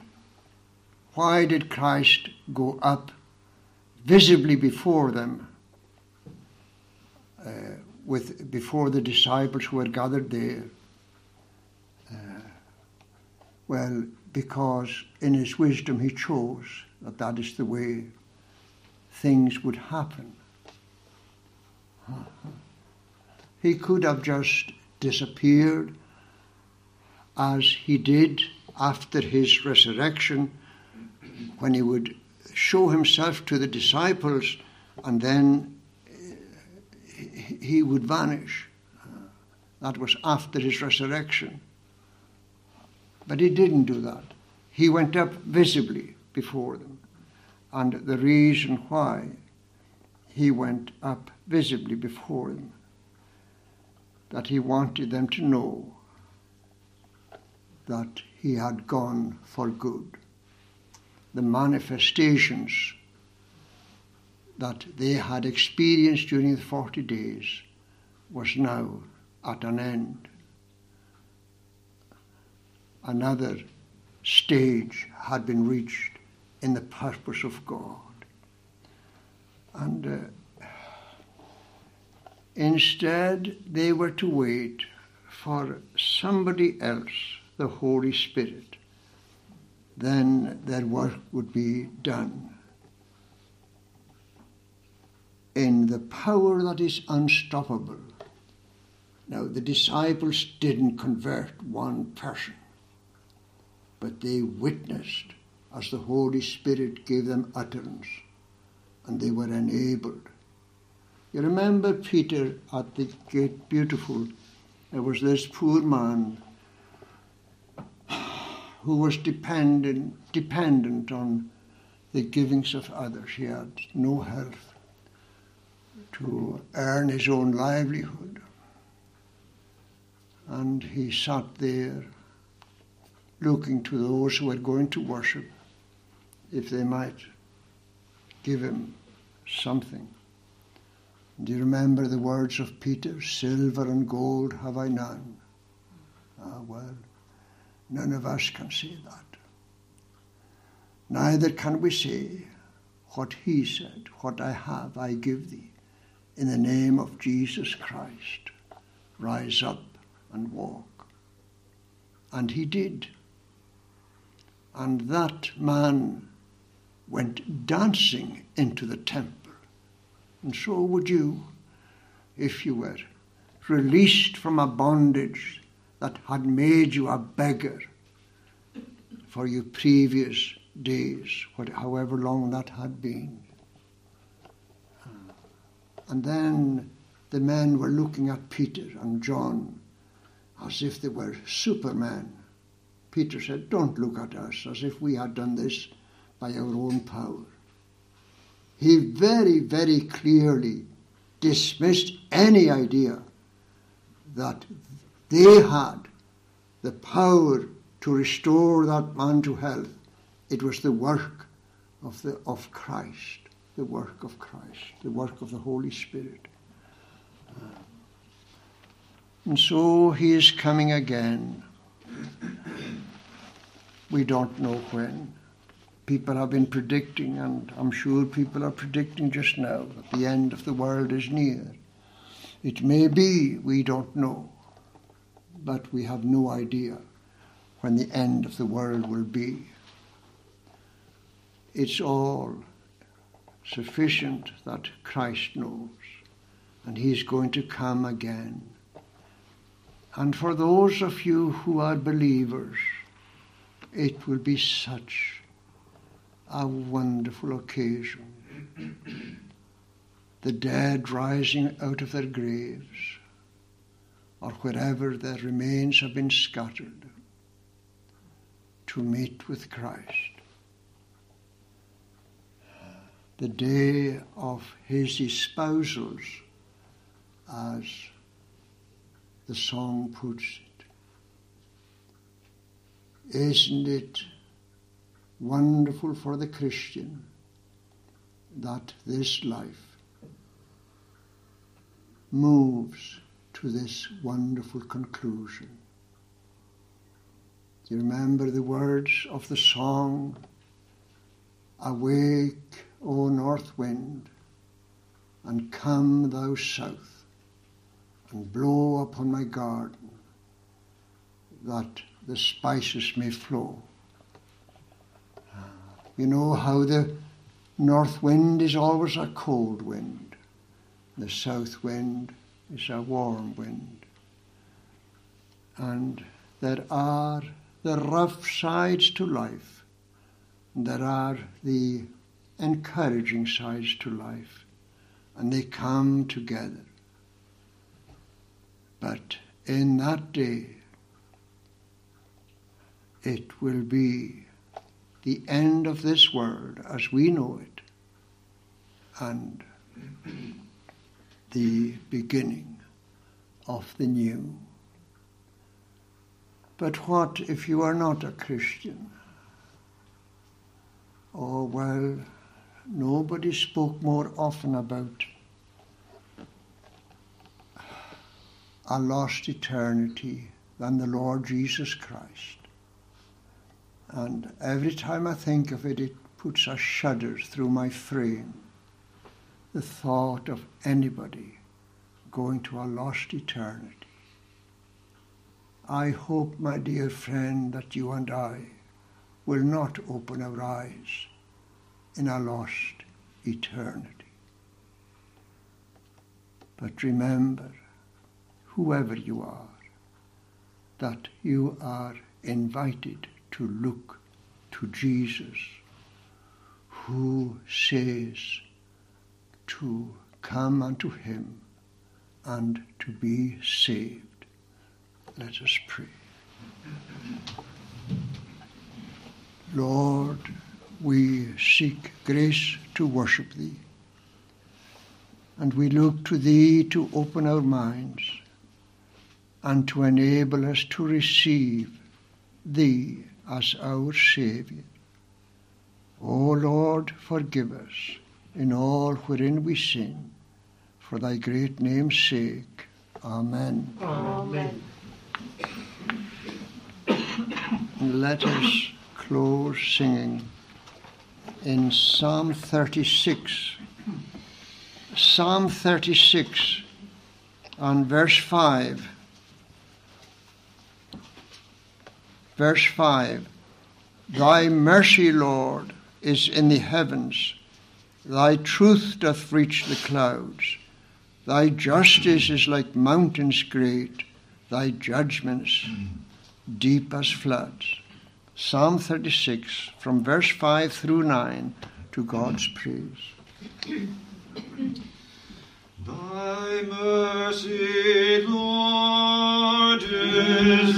why 1.17 1.45
did 1.45 1.67
Christ 1.67 2.29
go 2.53 2.77
up 2.83 3.11
visibly 4.05 4.55
before 4.55 5.11
them? 5.11 5.47
Uh, 7.43 7.51
with 8.05 8.51
before 8.51 8.91
the 8.91 9.01
disciples 9.01 9.65
who 9.65 9.77
were 9.77 9.87
gathered 9.87 10.29
there? 10.29 10.63
Uh, 12.11 12.41
well, 13.67 14.03
because 14.31 15.05
in 15.19 15.33
his 15.33 15.57
wisdom 15.57 15.99
he 15.99 16.11
chose 16.11 16.83
that 17.01 17.17
that 17.17 17.39
is 17.39 17.57
the 17.57 17.65
way 17.65 18.03
things 19.11 19.63
would 19.63 19.75
happen. 19.75 20.33
He 23.63 23.73
could 23.73 24.03
have 24.03 24.21
just 24.21 24.71
disappeared 24.99 25.95
as 27.35 27.63
he 27.63 27.97
did 27.97 28.41
after 28.79 29.19
his 29.19 29.65
resurrection 29.65 30.51
when 31.59 31.73
he 31.73 31.81
would 31.81 32.15
show 32.53 32.89
himself 32.89 33.45
to 33.45 33.57
the 33.57 33.67
disciples 33.67 34.57
and 35.03 35.21
then 35.21 35.79
uh, 36.07 36.11
he 37.61 37.83
would 37.83 38.03
vanish. 38.03 38.67
Uh, 39.03 39.07
that 39.81 39.97
was 39.97 40.15
after 40.23 40.59
his 40.59 40.81
resurrection. 40.81 41.61
But 43.27 43.39
he 43.39 43.49
didn't 43.49 43.83
do 43.83 44.01
that. 44.01 44.23
He 44.71 44.89
went 44.89 45.15
up 45.15 45.33
visibly 45.33 46.15
before 46.33 46.77
them. 46.77 46.99
And 47.73 47.93
the 47.93 48.17
reason 48.17 48.77
why 48.89 49.29
he 50.27 50.51
went 50.51 50.91
up 51.03 51.31
visibly 51.47 51.95
before 51.95 52.49
them, 52.49 52.71
that 54.29 54.47
he 54.47 54.59
wanted 54.59 55.11
them 55.11 55.27
to 55.29 55.41
know 55.41 55.93
that 57.87 58.21
he 58.39 58.55
had 58.55 58.87
gone 58.87 59.39
for 59.43 59.69
good. 59.69 60.17
The 61.33 61.41
manifestations 61.41 62.93
that 64.57 64.85
they 64.97 65.13
had 65.13 65.45
experienced 65.45 66.29
during 66.29 66.55
the 66.55 66.61
40 66.61 67.01
days 67.03 67.61
was 68.31 68.55
now 68.55 69.01
at 69.45 69.63
an 69.63 69.79
end. 69.79 70.27
Another 73.03 73.57
stage 74.23 75.07
had 75.17 75.45
been 75.45 75.67
reached 75.67 76.17
in 76.61 76.73
the 76.73 76.81
purpose 76.81 77.43
of 77.43 77.65
God. 77.65 77.95
And 79.73 80.31
uh, 80.61 80.65
instead, 82.55 83.57
they 83.71 83.93
were 83.93 84.11
to 84.11 84.29
wait 84.29 84.83
for 85.29 85.77
somebody 85.95 86.81
else, 86.81 87.11
the 87.57 87.67
Holy 87.67 88.11
Spirit. 88.11 88.76
Then 89.97 90.61
their 90.63 90.85
work 90.85 91.19
would 91.31 91.51
be 91.51 91.89
done. 92.03 92.53
In 95.55 95.87
the 95.87 95.99
power 95.99 96.61
that 96.63 96.79
is 96.79 97.01
unstoppable. 97.09 97.97
Now, 99.27 99.45
the 99.45 99.59
disciples 99.59 100.45
didn't 100.59 100.97
convert 100.97 101.61
one 101.63 102.05
person, 102.11 102.53
but 103.99 104.21
they 104.21 104.43
witnessed 104.43 105.33
as 105.75 105.89
the 105.89 105.97
Holy 105.97 106.41
Spirit 106.41 107.05
gave 107.05 107.25
them 107.25 107.51
utterance 107.55 108.07
and 109.05 109.19
they 109.19 109.31
were 109.31 109.51
enabled. 109.51 110.21
You 111.33 111.41
remember 111.41 111.93
Peter 111.93 112.55
at 112.71 112.95
the 112.95 113.09
gate 113.29 113.67
beautiful? 113.67 114.27
There 114.91 115.01
was 115.01 115.21
this 115.21 115.47
poor 115.47 115.81
man 115.81 116.41
who 118.83 118.97
was 118.97 119.17
dependent, 119.17 120.15
dependent 120.31 121.11
on 121.11 121.49
the 122.13 122.21
givings 122.21 122.73
of 122.73 122.89
others. 122.91 123.31
He 123.35 123.45
had 123.45 123.71
no 123.93 124.21
health 124.21 124.73
to 126.13 126.61
earn 126.73 127.09
his 127.09 127.27
own 127.27 127.51
livelihood. 127.51 128.41
And 130.47 130.83
he 130.83 131.11
sat 131.11 131.55
there 131.55 132.05
looking 133.41 133.83
to 133.83 133.97
those 133.97 134.37
who 134.37 134.47
were 134.47 134.55
going 134.55 134.89
to 134.89 135.03
worship 135.03 135.45
if 136.51 136.69
they 136.69 136.83
might 136.83 137.19
give 138.43 138.61
him 138.61 138.95
something. 139.47 140.07
Do 141.43 141.51
you 141.53 141.59
remember 141.59 142.07
the 142.07 142.17
words 142.17 142.59
of 142.59 142.79
Peter? 142.79 143.21
Silver 143.21 143.83
and 143.83 144.07
gold 144.07 144.53
have 144.53 144.77
I 144.77 144.87
none. 144.87 145.37
Ah, 146.41 146.61
well, 146.65 146.95
none 147.89 148.13
of 148.13 148.25
us 148.25 148.49
can 148.49 148.71
say 148.71 148.97
that. 149.05 149.23
Neither 151.09 151.49
can 151.49 151.79
we 151.81 151.91
say 151.91 152.47
what 153.11 153.33
he 153.45 153.65
said, 153.65 154.05
What 154.19 154.41
I 154.41 154.51
have, 154.51 154.97
I 154.97 155.13
give 155.13 155.49
thee. 155.49 155.71
In 156.35 156.47
the 156.47 156.57
name 156.57 156.99
of 156.99 157.17
Jesus 157.17 157.73
Christ, 157.73 158.51
rise 159.17 159.63
up 159.63 159.83
and 160.31 160.51
walk. 160.51 161.07
And 162.31 162.51
he 162.51 162.65
did. 162.65 163.07
And 164.75 165.09
that 165.09 165.49
man 165.57 166.27
went 167.07 167.65
dancing 167.65 168.45
into 168.55 168.85
the 168.85 168.97
temple. 168.97 169.53
And 170.43 170.55
so 170.55 170.81
would 170.81 171.09
you 171.09 171.45
if 172.37 172.65
you 172.65 172.75
were 172.75 172.97
released 173.67 174.37
from 174.37 174.59
a 174.59 174.67
bondage 174.67 175.63
that 175.99 176.17
had 176.27 176.45
made 176.45 176.93
you 176.93 177.07
a 177.07 177.17
beggar 177.17 177.81
for 179.27 179.47
your 179.47 179.63
previous 179.63 180.53
days, 180.81 181.45
however 181.73 182.17
long 182.17 182.51
that 182.51 182.69
had 182.69 183.01
been. 183.01 183.39
And 186.07 186.23
then 186.23 186.89
the 187.29 187.39
men 187.39 187.77
were 187.77 187.89
looking 187.89 188.29
at 188.29 188.49
Peter 188.49 188.87
and 189.01 189.21
John 189.21 189.79
as 190.63 190.81
if 190.81 191.01
they 191.01 191.09
were 191.09 191.35
supermen. 191.45 192.33
Peter 193.11 193.41
said, 193.41 193.69
Don't 193.69 193.97
look 193.97 194.17
at 194.17 194.35
us 194.35 194.65
as 194.69 194.83
if 194.83 195.01
we 195.01 195.15
had 195.15 195.33
done 195.33 195.55
this 195.55 195.87
by 196.39 196.53
our 196.53 196.75
own 196.75 197.01
power. 197.01 197.45
He 198.77 198.97
very, 198.97 199.59
very 199.59 200.01
clearly 200.01 200.85
dismissed 201.39 202.13
any 202.31 202.69
idea 202.69 203.21
that 204.35 204.65
they 205.29 205.61
had 205.61 206.07
the 206.81 206.91
power 206.91 207.65
to 208.01 208.11
restore 208.13 208.85
that 208.85 209.15
man 209.15 209.41
to 209.41 209.55
health. 209.55 209.89
It 210.49 210.63
was 210.63 210.79
the 210.79 210.91
work 210.91 211.47
of, 212.03 212.21
the, 212.21 212.39
of 212.45 212.71
Christ, 212.71 213.39
the 213.75 213.83
work 213.83 214.23
of 214.23 214.39
Christ, 214.39 214.93
the 215.03 215.11
work 215.11 215.41
of 215.41 215.51
the 215.51 215.57
Holy 215.57 215.91
Spirit. 215.91 216.47
Uh, 217.49 217.79
and 219.45 219.59
so 219.59 220.11
he 220.11 220.33
is 220.33 220.51
coming 220.51 220.91
again. 220.93 221.63
We 224.09 224.23
don't 224.23 224.57
know 224.59 224.75
when 224.91 225.33
people 226.05 226.35
have 226.35 226.49
been 226.49 226.65
predicting, 226.65 227.37
and 227.37 227.71
I'm 227.77 227.91
sure 227.91 228.25
people 228.25 228.63
are 228.63 228.71
predicting 228.71 229.29
just 229.29 229.57
now, 229.57 229.85
that 229.95 230.17
the 230.17 230.25
end 230.25 230.53
of 230.53 230.63
the 230.63 230.73
world 230.73 231.11
is 231.11 231.29
near. 231.29 231.75
It 232.63 232.81
may 232.81 233.07
be, 233.07 233.57
we 233.57 233.83
don't 233.83 234.15
know, 234.15 234.49
but 235.63 235.91
we 235.93 236.03
have 236.03 236.23
no 236.23 236.49
idea 236.49 236.97
when 237.81 237.95
the 237.95 238.11
end 238.11 238.45
of 238.45 238.57
the 238.57 238.65
world 238.65 239.09
will 239.09 239.23
be. 239.23 239.67
It's 241.73 242.01
all 242.01 242.55
sufficient 243.65 244.51
that 244.65 244.89
Christ 245.03 245.55
knows, 245.55 245.89
and 246.85 246.97
He's 246.97 247.23
going 247.23 247.51
to 247.51 247.63
come 247.63 248.05
again. 248.05 248.61
And 250.15 250.35
for 250.35 250.55
those 250.55 251.01
of 251.01 251.25
you 251.25 251.51
who 251.51 251.79
are 251.79 251.95
believers, 251.95 252.77
it 253.93 254.27
will 254.27 254.39
be 254.39 254.57
such 254.57 255.41
a 256.49 256.65
wonderful 256.65 257.57
occasion. 257.57 258.33
the 260.41 260.51
dead 260.51 261.09
rising 261.09 261.75
out 261.81 262.01
of 262.01 262.11
their 262.11 262.25
graves, 262.25 263.16
or 264.41 264.51
wherever 264.61 265.17
their 265.17 265.37
remains 265.37 266.01
have 266.01 266.13
been 266.13 266.29
scattered, 266.29 267.09
to 268.87 269.01
meet 269.01 269.47
with 269.49 269.69
Christ. 269.69 270.31
The 273.37 273.49
day 273.49 274.21
of 274.35 274.75
his 274.85 275.19
espousals, 275.19 276.23
as 277.51 277.85
the 279.47 279.55
song 279.55 280.13
puts 280.13 280.59
it. 280.65 280.85
Isn't 283.35 283.87
it? 283.87 284.23
wonderful 285.39 286.15
for 286.15 286.35
the 286.35 286.47
Christian 286.47 287.23
that 288.57 288.93
this 289.05 289.43
life 289.43 289.97
moves 292.31 293.19
to 293.61 293.69
this 293.69 294.07
wonderful 294.21 294.81
conclusion. 294.81 295.67
Do 297.87 297.95
you 297.95 298.01
remember 298.01 298.51
the 298.51 298.61
words 298.61 299.25
of 299.31 299.47
the 299.47 299.57
song, 299.57 300.35
Awake, 301.79 302.85
O 303.03 303.29
north 303.29 303.75
wind, 303.75 304.29
and 305.43 305.71
come 305.71 306.29
thou 306.29 306.53
south, 306.53 307.23
and 308.31 308.53
blow 308.53 309.01
upon 309.01 309.31
my 309.31 309.43
garden, 309.43 310.11
that 311.63 312.01
the 312.27 312.37
spices 312.37 313.13
may 313.17 313.31
flow. 313.31 313.81
You 316.15 316.27
know 316.27 316.53
how 316.53 316.83
the 316.83 317.15
north 317.79 318.21
wind 318.21 318.61
is 318.61 318.75
always 318.75 319.17
a 319.17 319.31
cold 319.33 319.81
wind, 319.81 320.35
the 321.17 321.29
south 321.29 321.83
wind 321.83 322.35
is 322.73 322.89
a 322.89 323.01
warm 323.01 323.55
wind. 323.55 324.05
And 325.77 326.23
there 326.59 326.83
are 326.89 327.41
the 327.83 327.97
rough 327.97 328.49
sides 328.49 329.11
to 329.11 329.25
life, 329.25 329.83
there 330.75 331.03
are 331.03 331.37
the 331.63 332.03
encouraging 332.59 333.47
sides 333.47 333.95
to 333.99 334.09
life, 334.09 334.65
and 335.35 335.53
they 335.53 335.63
come 335.63 336.27
together. 336.27 336.85
But 338.99 339.37
in 339.65 339.97
that 339.97 340.31
day, 340.31 340.77
it 343.23 343.61
will 343.61 343.81
be 343.81 344.45
the 345.23 345.41
end 345.47 345.87
of 345.87 346.01
this 346.01 346.33
world 346.33 346.79
as 346.89 347.11
we 347.11 347.29
know 347.29 347.59
it 347.61 347.81
and 349.19 349.63
the 351.51 351.93
beginning 352.09 352.77
of 353.67 353.93
the 353.97 354.07
new. 354.07 354.57
But 356.77 357.07
what 357.07 357.39
if 357.39 357.67
you 357.67 357.81
are 357.81 357.93
not 357.93 358.23
a 358.23 358.31
Christian? 358.31 359.09
Oh, 361.33 361.63
well, 361.63 362.19
nobody 362.85 363.51
spoke 363.51 364.01
more 364.01 364.31
often 364.37 364.75
about 364.75 365.25
a 368.89 368.99
lost 368.99 369.49
eternity 369.49 370.49
than 370.79 370.97
the 370.97 371.07
Lord 371.07 371.45
Jesus 371.45 371.93
Christ. 371.93 372.57
And 374.09 374.53
every 374.61 374.93
time 374.93 375.27
I 375.27 375.33
think 375.33 375.71
of 375.71 375.85
it, 375.85 375.99
it 375.99 376.15
puts 376.37 376.67
a 376.67 376.77
shudder 376.77 377.37
through 377.37 377.69
my 377.69 377.89
frame. 377.89 378.53
The 379.77 379.83
thought 379.83 380.49
of 380.49 380.65
anybody 380.85 381.59
going 382.31 382.61
to 382.61 382.79
a 382.79 382.85
lost 382.85 383.31
eternity. 383.31 384.07
I 385.87 386.09
hope, 386.09 386.57
my 386.57 386.79
dear 386.79 387.11
friend, 387.11 387.71
that 387.73 387.95
you 387.95 388.11
and 388.11 388.31
I 388.31 388.69
will 389.45 389.61
not 389.61 389.99
open 390.09 390.41
our 390.41 390.63
eyes 390.63 391.27
in 392.15 392.27
a 392.27 392.39
lost 392.39 393.03
eternity. 393.45 394.31
But 396.77 397.03
remember, 397.03 397.71
whoever 398.65 399.15
you 399.15 399.43
are, 399.43 399.75
that 400.97 401.27
you 401.43 401.77
are 401.79 402.15
invited 402.41 403.27
to 403.51 403.67
look 403.67 404.17
to 404.71 404.87
Jesus, 404.87 405.59
who 406.89 407.59
says 407.69 408.61
to 409.67 410.13
come 410.41 410.81
unto 410.81 411.09
him 411.09 411.61
and 412.45 412.81
to 412.99 413.11
be 413.11 413.61
saved. 413.61 414.45
Let 415.37 415.61
us 415.61 415.77
pray. 415.87 416.05
Lord, 419.73 420.39
we 421.01 421.57
seek 421.57 422.11
grace 422.23 422.77
to 422.95 423.05
worship 423.05 423.53
Thee, 423.53 423.75
and 425.57 425.73
we 425.73 425.89
look 425.89 426.23
to 426.25 426.37
Thee 426.37 426.83
to 426.85 427.09
open 427.13 427.45
our 427.45 427.61
minds 427.61 428.23
and 429.63 429.87
to 429.89 430.03
enable 430.03 430.65
us 430.65 430.85
to 430.91 431.05
receive 431.05 431.91
Thee 432.65 433.25
as 433.49 433.75
our 433.81 434.13
Saviour. 434.13 434.83
O 436.21 436.51
Lord, 436.51 437.11
forgive 437.11 437.71
us 437.71 438.17
in 438.57 438.73
all 438.73 439.13
wherein 439.27 439.63
we 439.63 439.75
sin, 439.75 440.31
for 440.99 441.19
Thy 441.19 441.37
great 441.37 441.79
name's 441.79 442.17
sake. 442.19 442.87
Amen. 443.23 443.95
Amen. 444.01 444.81
And 447.99 448.21
let 448.21 448.43
us 448.43 448.91
close 449.15 449.77
singing 449.95 450.41
in 451.63 451.91
Psalm 451.91 452.53
36. 452.53 453.75
Psalm 455.15 455.69
36 455.69 456.81
on 457.79 458.05
verse 458.05 458.37
5. 458.37 459.07
Verse 462.55 462.85
5 462.85 463.47
Thy 464.29 464.67
mercy, 464.67 465.31
Lord, 465.31 465.93
is 466.21 466.49
in 466.49 466.69
the 466.69 466.79
heavens, 466.79 467.53
thy 468.27 468.57
truth 468.57 469.15
doth 469.19 469.51
reach 469.51 469.85
the 469.85 469.95
clouds. 469.95 470.77
Thy 471.45 471.69
justice 471.69 472.49
is 472.49 472.67
like 472.67 472.95
mountains 472.95 473.63
great, 473.63 474.23
thy 474.69 474.89
judgments 474.89 475.85
deep 476.77 477.13
as 477.13 477.31
floods. 477.31 477.85
Psalm 478.55 478.99
36, 478.99 479.91
from 479.99 480.23
verse 480.23 480.49
5 480.49 480.91
through 480.91 481.23
9, 481.23 481.73
to 482.11 482.23
God's 482.23 482.67
praise. 482.69 483.33
Thy 486.05 486.81
mercy, 486.83 488.45
Lord, 488.47 490.03
is 490.03 490.97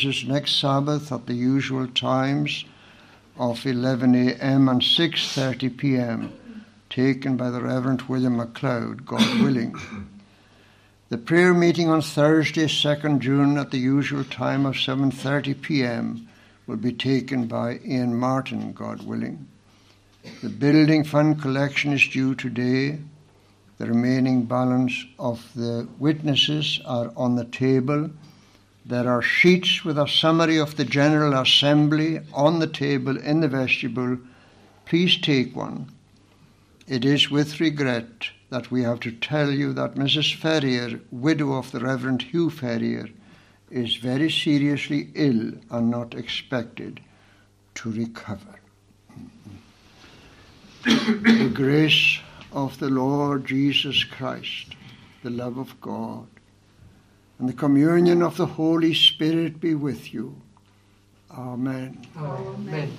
services 0.00 0.26
next 0.26 0.58
Sabbath 0.58 1.12
at 1.12 1.26
the 1.26 1.34
usual 1.34 1.86
times 1.88 2.64
of 3.38 3.66
11 3.66 4.14
a.m. 4.14 4.68
and 4.68 4.80
6:30 4.80 5.76
p.m. 5.76 6.32
taken 6.88 7.36
by 7.36 7.50
the 7.50 7.60
Reverend 7.60 8.02
William 8.08 8.38
MacLeod, 8.38 9.04
God 9.04 9.40
willing. 9.42 9.74
The 11.10 11.18
prayer 11.18 11.52
meeting 11.52 11.90
on 11.90 12.00
Thursday, 12.00 12.64
2nd 12.64 13.18
June 13.18 13.58
at 13.58 13.72
the 13.72 13.78
usual 13.78 14.24
time 14.24 14.64
of 14.64 14.76
7:30 14.76 15.60
p.m. 15.60 16.28
will 16.66 16.78
be 16.78 16.92
taken 16.92 17.46
by 17.46 17.78
Ian 17.84 18.14
Martin, 18.14 18.72
God 18.72 19.02
willing. 19.02 19.48
The 20.42 20.48
building 20.48 21.04
fund 21.04 21.42
collection 21.42 21.92
is 21.92 22.08
due 22.08 22.34
today. 22.34 23.00
The 23.76 23.86
remaining 23.86 24.44
balance 24.44 25.04
of 25.18 25.46
the 25.54 25.86
witnesses 25.98 26.80
are 26.86 27.12
on 27.16 27.36
the 27.36 27.44
table 27.44 28.10
There 28.84 29.08
are 29.08 29.22
sheets 29.22 29.84
with 29.84 29.98
a 29.98 30.08
summary 30.08 30.58
of 30.58 30.76
the 30.76 30.84
General 30.84 31.34
Assembly 31.34 32.20
on 32.32 32.58
the 32.58 32.66
table 32.66 33.18
in 33.18 33.40
the 33.40 33.48
vestibule. 33.48 34.18
Please 34.86 35.18
take 35.18 35.54
one. 35.54 35.92
It 36.88 37.04
is 37.04 37.30
with 37.30 37.60
regret 37.60 38.30
that 38.48 38.70
we 38.70 38.82
have 38.82 39.00
to 39.00 39.12
tell 39.12 39.50
you 39.50 39.72
that 39.74 39.94
Mrs. 39.94 40.34
Ferrier, 40.34 41.00
widow 41.10 41.52
of 41.52 41.70
the 41.70 41.80
Reverend 41.80 42.22
Hugh 42.22 42.50
Ferrier, 42.50 43.08
is 43.70 43.96
very 43.96 44.30
seriously 44.30 45.10
ill 45.14 45.52
and 45.70 45.90
not 45.90 46.14
expected 46.14 47.00
to 47.76 47.92
recover. 47.92 48.58
the 50.84 51.50
grace 51.54 52.18
of 52.50 52.78
the 52.78 52.90
Lord 52.90 53.46
Jesus 53.46 54.02
Christ, 54.02 54.74
the 55.22 55.30
love 55.30 55.58
of 55.58 55.80
God, 55.80 56.26
and 57.40 57.48
the 57.48 57.54
communion 57.54 58.20
of 58.20 58.36
the 58.36 58.44
Holy 58.44 58.92
Spirit 58.92 59.60
be 59.60 59.74
with 59.74 60.12
you. 60.12 60.36
Amen. 61.30 62.06
Amen. 62.14 62.92